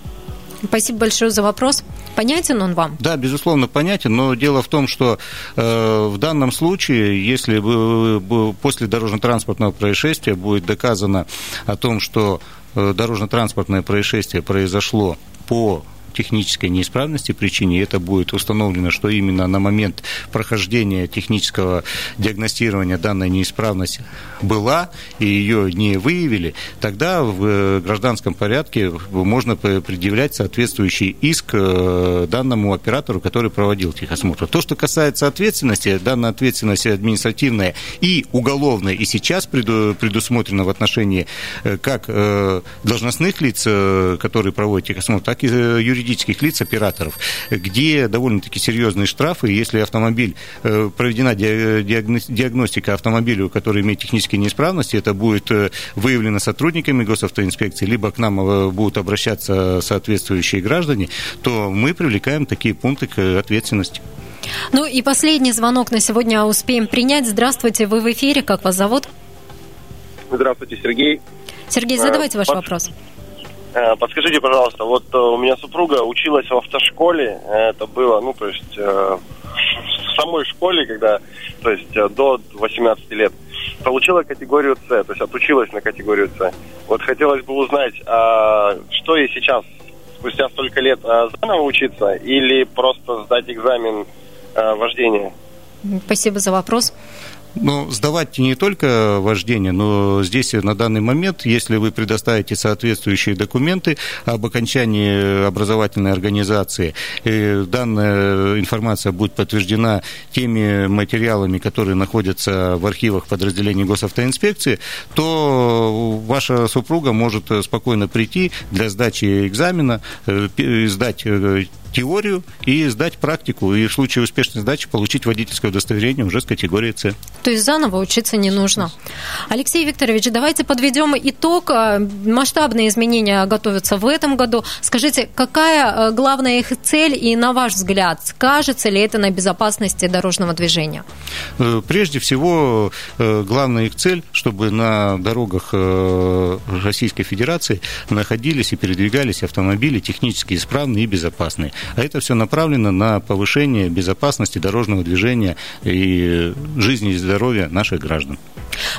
Спасибо 0.64 0.99
большое 1.01 1.31
за 1.31 1.42
вопрос. 1.42 1.85
Понятен 2.16 2.61
он 2.62 2.75
вам? 2.75 2.97
Да, 3.01 3.16
безусловно, 3.16 3.68
понятен, 3.68 4.14
но 4.14 4.35
дело 4.35 4.62
в 4.62 4.68
том, 4.68 4.88
что 4.88 5.18
э, 5.57 6.09
в 6.09 6.18
данном 6.18 6.51
случае, 6.51 7.25
если 7.25 7.59
бы, 7.59 8.55
после 8.55 8.87
дорожно-транспортного 8.87 9.71
происшествия 9.71 10.35
будет 10.35 10.66
доказано 10.66 11.27
о 11.66 11.77
том, 11.77 12.01
что 12.01 12.40
э, 12.75 12.92
дорожно-транспортное 12.94 13.83
происшествие 13.83 14.42
произошло 14.42 15.16
по 15.47 15.85
технической 16.12 16.68
неисправности 16.68 17.33
причине, 17.33 17.83
это 17.83 17.99
будет 17.99 18.33
установлено, 18.33 18.90
что 18.90 19.09
именно 19.09 19.47
на 19.47 19.59
момент 19.59 20.03
прохождения 20.33 21.07
технического 21.07 21.85
диагностирования 22.18 22.99
данная 22.99 23.29
неисправность 23.29 24.01
была, 24.42 24.90
и 25.18 25.27
ее 25.27 25.73
не 25.73 25.97
выявили, 25.97 26.55
тогда 26.81 27.23
в 27.23 27.44
э, 27.44 27.81
гражданском 27.81 28.35
порядке 28.35 28.92
можно 29.11 29.57
предъявлять 29.57 30.35
соответствующий 30.35 31.16
иск 31.21 31.51
э, 31.53 32.27
данному 32.31 32.73
оператору, 32.73 33.21
который 33.21 33.51
проводил 33.51 33.92
техосмотр. 33.92 34.47
То, 34.47 34.61
что 34.61 34.77
касается 34.77 35.27
ответственности, 35.27 35.99
данная 35.99 36.31
ответственность 36.31 36.87
административная 36.87 37.75
и 38.01 38.27
уголовная 38.33 38.94
и 38.94 39.05
сейчас 39.05 39.47
предусмотрена 39.47 40.64
в 40.64 40.68
отношении 40.68 41.27
э, 41.64 41.77
как 41.79 42.09
должностных 42.85 43.40
лиц, 43.40 43.62
которые 44.21 44.53
проводят 44.53 44.88
техосмотр, 44.88 45.25
так 45.25 45.42
и 45.42 45.47
юридических 45.47 45.98
юридических 45.99 46.43
лиц, 46.43 46.61
операторов, 46.61 47.19
где 47.51 48.09
довольно-таки 48.09 48.59
серьезные 48.59 49.07
штрафы. 49.07 49.49
Если 49.49 49.81
автомобиль, 49.81 50.35
э, 50.63 50.91
проведена 50.97 51.35
диагностика 51.35 52.95
автомобиля, 52.95 53.49
который 53.49 53.83
имеет 53.83 54.01
технические 54.01 54.41
неисправности, 54.41 54.97
это 54.97 55.15
будет 55.15 55.51
э, 55.51 55.71
выявлено 55.95 56.39
сотрудниками 56.39 57.05
госавтоинспекции, 57.05 57.87
либо 57.87 58.11
к 58.11 58.19
нам 58.19 58.41
э, 58.41 58.71
будут 58.71 58.99
обращаться 58.99 59.81
соответствующие 59.83 60.61
граждане, 60.61 61.09
то 61.43 61.71
мы 61.71 61.95
привлекаем 61.95 62.47
такие 62.47 62.75
пункты 62.75 63.07
к 63.07 63.39
ответственности. 63.39 64.01
Ну 64.73 64.87
и 64.87 65.03
последний 65.03 65.53
звонок 65.53 65.91
на 65.91 66.01
сегодня 66.01 66.45
успеем 66.45 66.87
принять. 66.87 67.29
Здравствуйте, 67.29 67.87
вы 67.87 68.01
в 68.01 68.11
эфире, 68.13 68.43
как 68.43 68.65
вас 68.65 68.77
зовут? 68.77 69.09
Здравствуйте, 70.31 70.79
Сергей. 70.83 71.21
Сергей, 71.69 71.99
задавайте 71.99 72.39
ваш 72.39 72.49
вопрос. 72.49 72.91
Э, 73.75 73.97
подскажите, 73.97 74.41
пожалуйста, 74.41 74.85
вот 74.85 75.05
э, 75.13 75.19
у 75.19 75.37
меня 75.37 75.57
супруга 75.57 76.03
училась 76.03 76.49
в 76.49 76.57
автошколе, 76.57 77.41
это 77.49 77.87
было, 77.87 78.21
ну, 78.21 78.33
то 78.33 78.49
есть, 78.49 78.77
э, 78.77 79.19
в 79.19 80.21
самой 80.21 80.45
школе, 80.47 80.87
когда, 80.87 81.21
то 81.63 81.71
есть, 81.71 81.93
до 82.15 82.41
18 82.55 83.11
лет. 83.13 83.33
получила 83.85 84.23
категорию 84.23 84.77
С, 84.77 84.89
то 84.89 85.13
есть 85.13 85.21
отучилась 85.21 85.73
на 85.73 85.81
категорию 85.81 86.31
С. 86.37 86.53
Вот 86.89 87.03
хотелось 87.03 87.45
бы 87.45 87.55
узнать, 87.55 87.95
а, 88.07 88.77
что 88.91 89.17
ей 89.17 89.29
сейчас, 89.29 89.65
спустя 90.19 90.49
столько 90.49 90.81
лет, 90.81 90.99
а, 91.05 91.29
заново 91.41 91.63
учиться 91.63 92.15
или 92.15 92.65
просто 92.65 93.25
сдать 93.25 93.49
экзамен 93.49 94.07
а, 94.55 94.75
вождения? 94.75 95.33
Спасибо 96.07 96.41
за 96.41 96.51
вопрос. 96.51 96.93
Ну, 97.55 97.91
сдавать 97.91 98.39
не 98.39 98.55
только 98.55 99.19
вождение, 99.21 99.73
но 99.73 100.23
здесь 100.23 100.53
на 100.53 100.75
данный 100.75 101.01
момент, 101.01 101.45
если 101.45 101.77
вы 101.77 101.91
предоставите 101.91 102.55
соответствующие 102.57 103.35
документы 103.35 103.97
об 104.25 104.47
окончании 104.47 105.47
образовательной 105.47 106.13
организации, 106.13 106.95
данная 107.25 108.59
информация 108.61 109.13
будет 109.13 109.33
подтверждена 109.33 110.03
теми 110.31 110.87
материалами, 110.87 111.59
которые 111.59 111.95
находятся 111.95 112.77
в 112.77 112.87
архивах 112.87 113.27
подразделений 113.27 113.85
госавтоинспекции, 113.85 114.79
то 115.15 116.21
ваша 116.27 116.69
супруга 116.69 117.13
может 117.13 117.45
спокойно 117.63 118.09
прийти 118.09 118.53
для 118.71 118.89
сдачи 118.89 119.47
экзамена, 119.47 120.01
э, 120.27 120.87
сдать 120.87 121.23
э, 121.25 121.65
теорию 121.92 122.42
и 122.64 122.87
сдать 122.88 123.18
практику, 123.18 123.74
и 123.74 123.87
в 123.87 123.92
случае 123.92 124.24
успешной 124.24 124.62
сдачи 124.62 124.88
получить 124.88 125.27
водительское 125.27 125.70
удостоверение 125.70 126.24
уже 126.24 126.40
с 126.40 126.44
категории 126.44 126.92
С. 126.94 127.14
То 127.42 127.51
есть 127.51 127.64
заново 127.64 127.98
учиться 127.98 128.37
не 128.37 128.51
нужно. 128.51 128.90
Алексей 129.48 129.85
Викторович, 129.85 130.31
давайте 130.31 130.64
подведем 130.64 131.14
итог. 131.16 131.70
Э, 131.70 131.98
масштабные 131.98 132.88
изменения 132.88 133.44
готовятся 133.46 133.96
в 133.96 134.07
этом 134.07 134.37
году. 134.37 134.64
Скажите, 134.81 135.29
какая 135.35 136.11
э, 136.11 136.12
главная 136.12 136.59
их 136.59 136.72
цель 136.83 137.16
и, 137.16 137.35
на 137.37 137.53
ваш 137.53 137.74
взгляд, 137.74 138.27
скажется 138.27 138.88
ли 138.88 139.01
это 139.01 139.18
на 139.18 139.31
безопасности 139.31 140.07
дорожного 140.07 140.53
движения? 140.53 141.05
Э, 141.59 141.83
прежде 141.87 142.18
всего, 142.18 142.92
главная 143.18 143.87
их 143.87 143.94
цель, 143.94 144.22
чтобы 144.33 144.70
на 144.70 145.18
дорогах 145.18 145.74
Российской 146.83 147.22
Федерации 147.22 147.81
находились 148.11 148.72
и 148.72 148.77
передвигались 148.77 149.42
автомобили 149.42 150.01
технически 150.01 150.55
исправные 150.55 151.05
и 151.05 151.07
безопасные. 151.07 151.72
А 151.97 152.03
это 152.03 152.21
все 152.21 152.35
направлено 152.35 152.91
на 152.91 153.21
повышение 153.21 153.88
безопасности 153.88 154.59
дорожного 154.59 155.03
движения 155.03 155.57
и 155.83 156.53
жизни 156.77 157.12
и 157.12 157.17
здоровья 157.17 157.69
наших 157.69 158.01
граждан. 158.01 158.38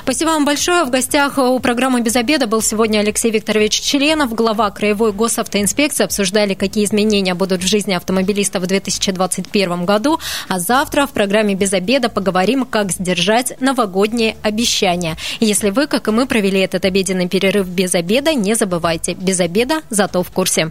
Спасибо 0.02 0.30
вам 0.30 0.44
большое. 0.44 0.84
В 0.84 0.90
гостях 0.90 1.38
у 1.38 1.58
программы 1.60 2.02
«Без 2.02 2.16
обеда» 2.16 2.46
был 2.46 2.62
сегодня 2.62 2.98
Алексей 2.98 3.30
Викторович 3.30 3.80
Членов, 3.80 4.34
глава 4.34 4.70
Краевой 4.70 5.12
госавтоинспекции. 5.12 6.04
Обсуждали, 6.04 6.54
какие 6.54 6.84
изменения 6.84 7.34
будут 7.34 7.62
в 7.62 7.66
жизни 7.66 7.94
автомобилистов 7.94 8.62
в 8.62 8.66
2021 8.66 9.84
году. 9.84 10.18
А 10.48 10.58
завтра 10.58 11.06
в 11.06 11.10
программе 11.10 11.54
«Без 11.54 11.72
обеда» 11.72 12.08
поговорим, 12.08 12.64
как 12.64 12.90
сдержать 12.92 13.60
новогодние 13.60 14.36
обещания. 14.42 15.16
Если 15.40 15.70
вы, 15.70 15.86
как 15.86 16.08
и 16.08 16.10
мы, 16.10 16.26
провели 16.26 16.60
этот 16.60 16.84
обеденный 16.84 17.28
перерыв 17.28 17.68
без 17.68 17.94
обеда, 17.94 18.34
не 18.34 18.54
забывайте. 18.54 19.14
Без 19.14 19.40
обеда, 19.40 19.82
зато 19.90 20.22
в 20.22 20.30
курсе. 20.30 20.70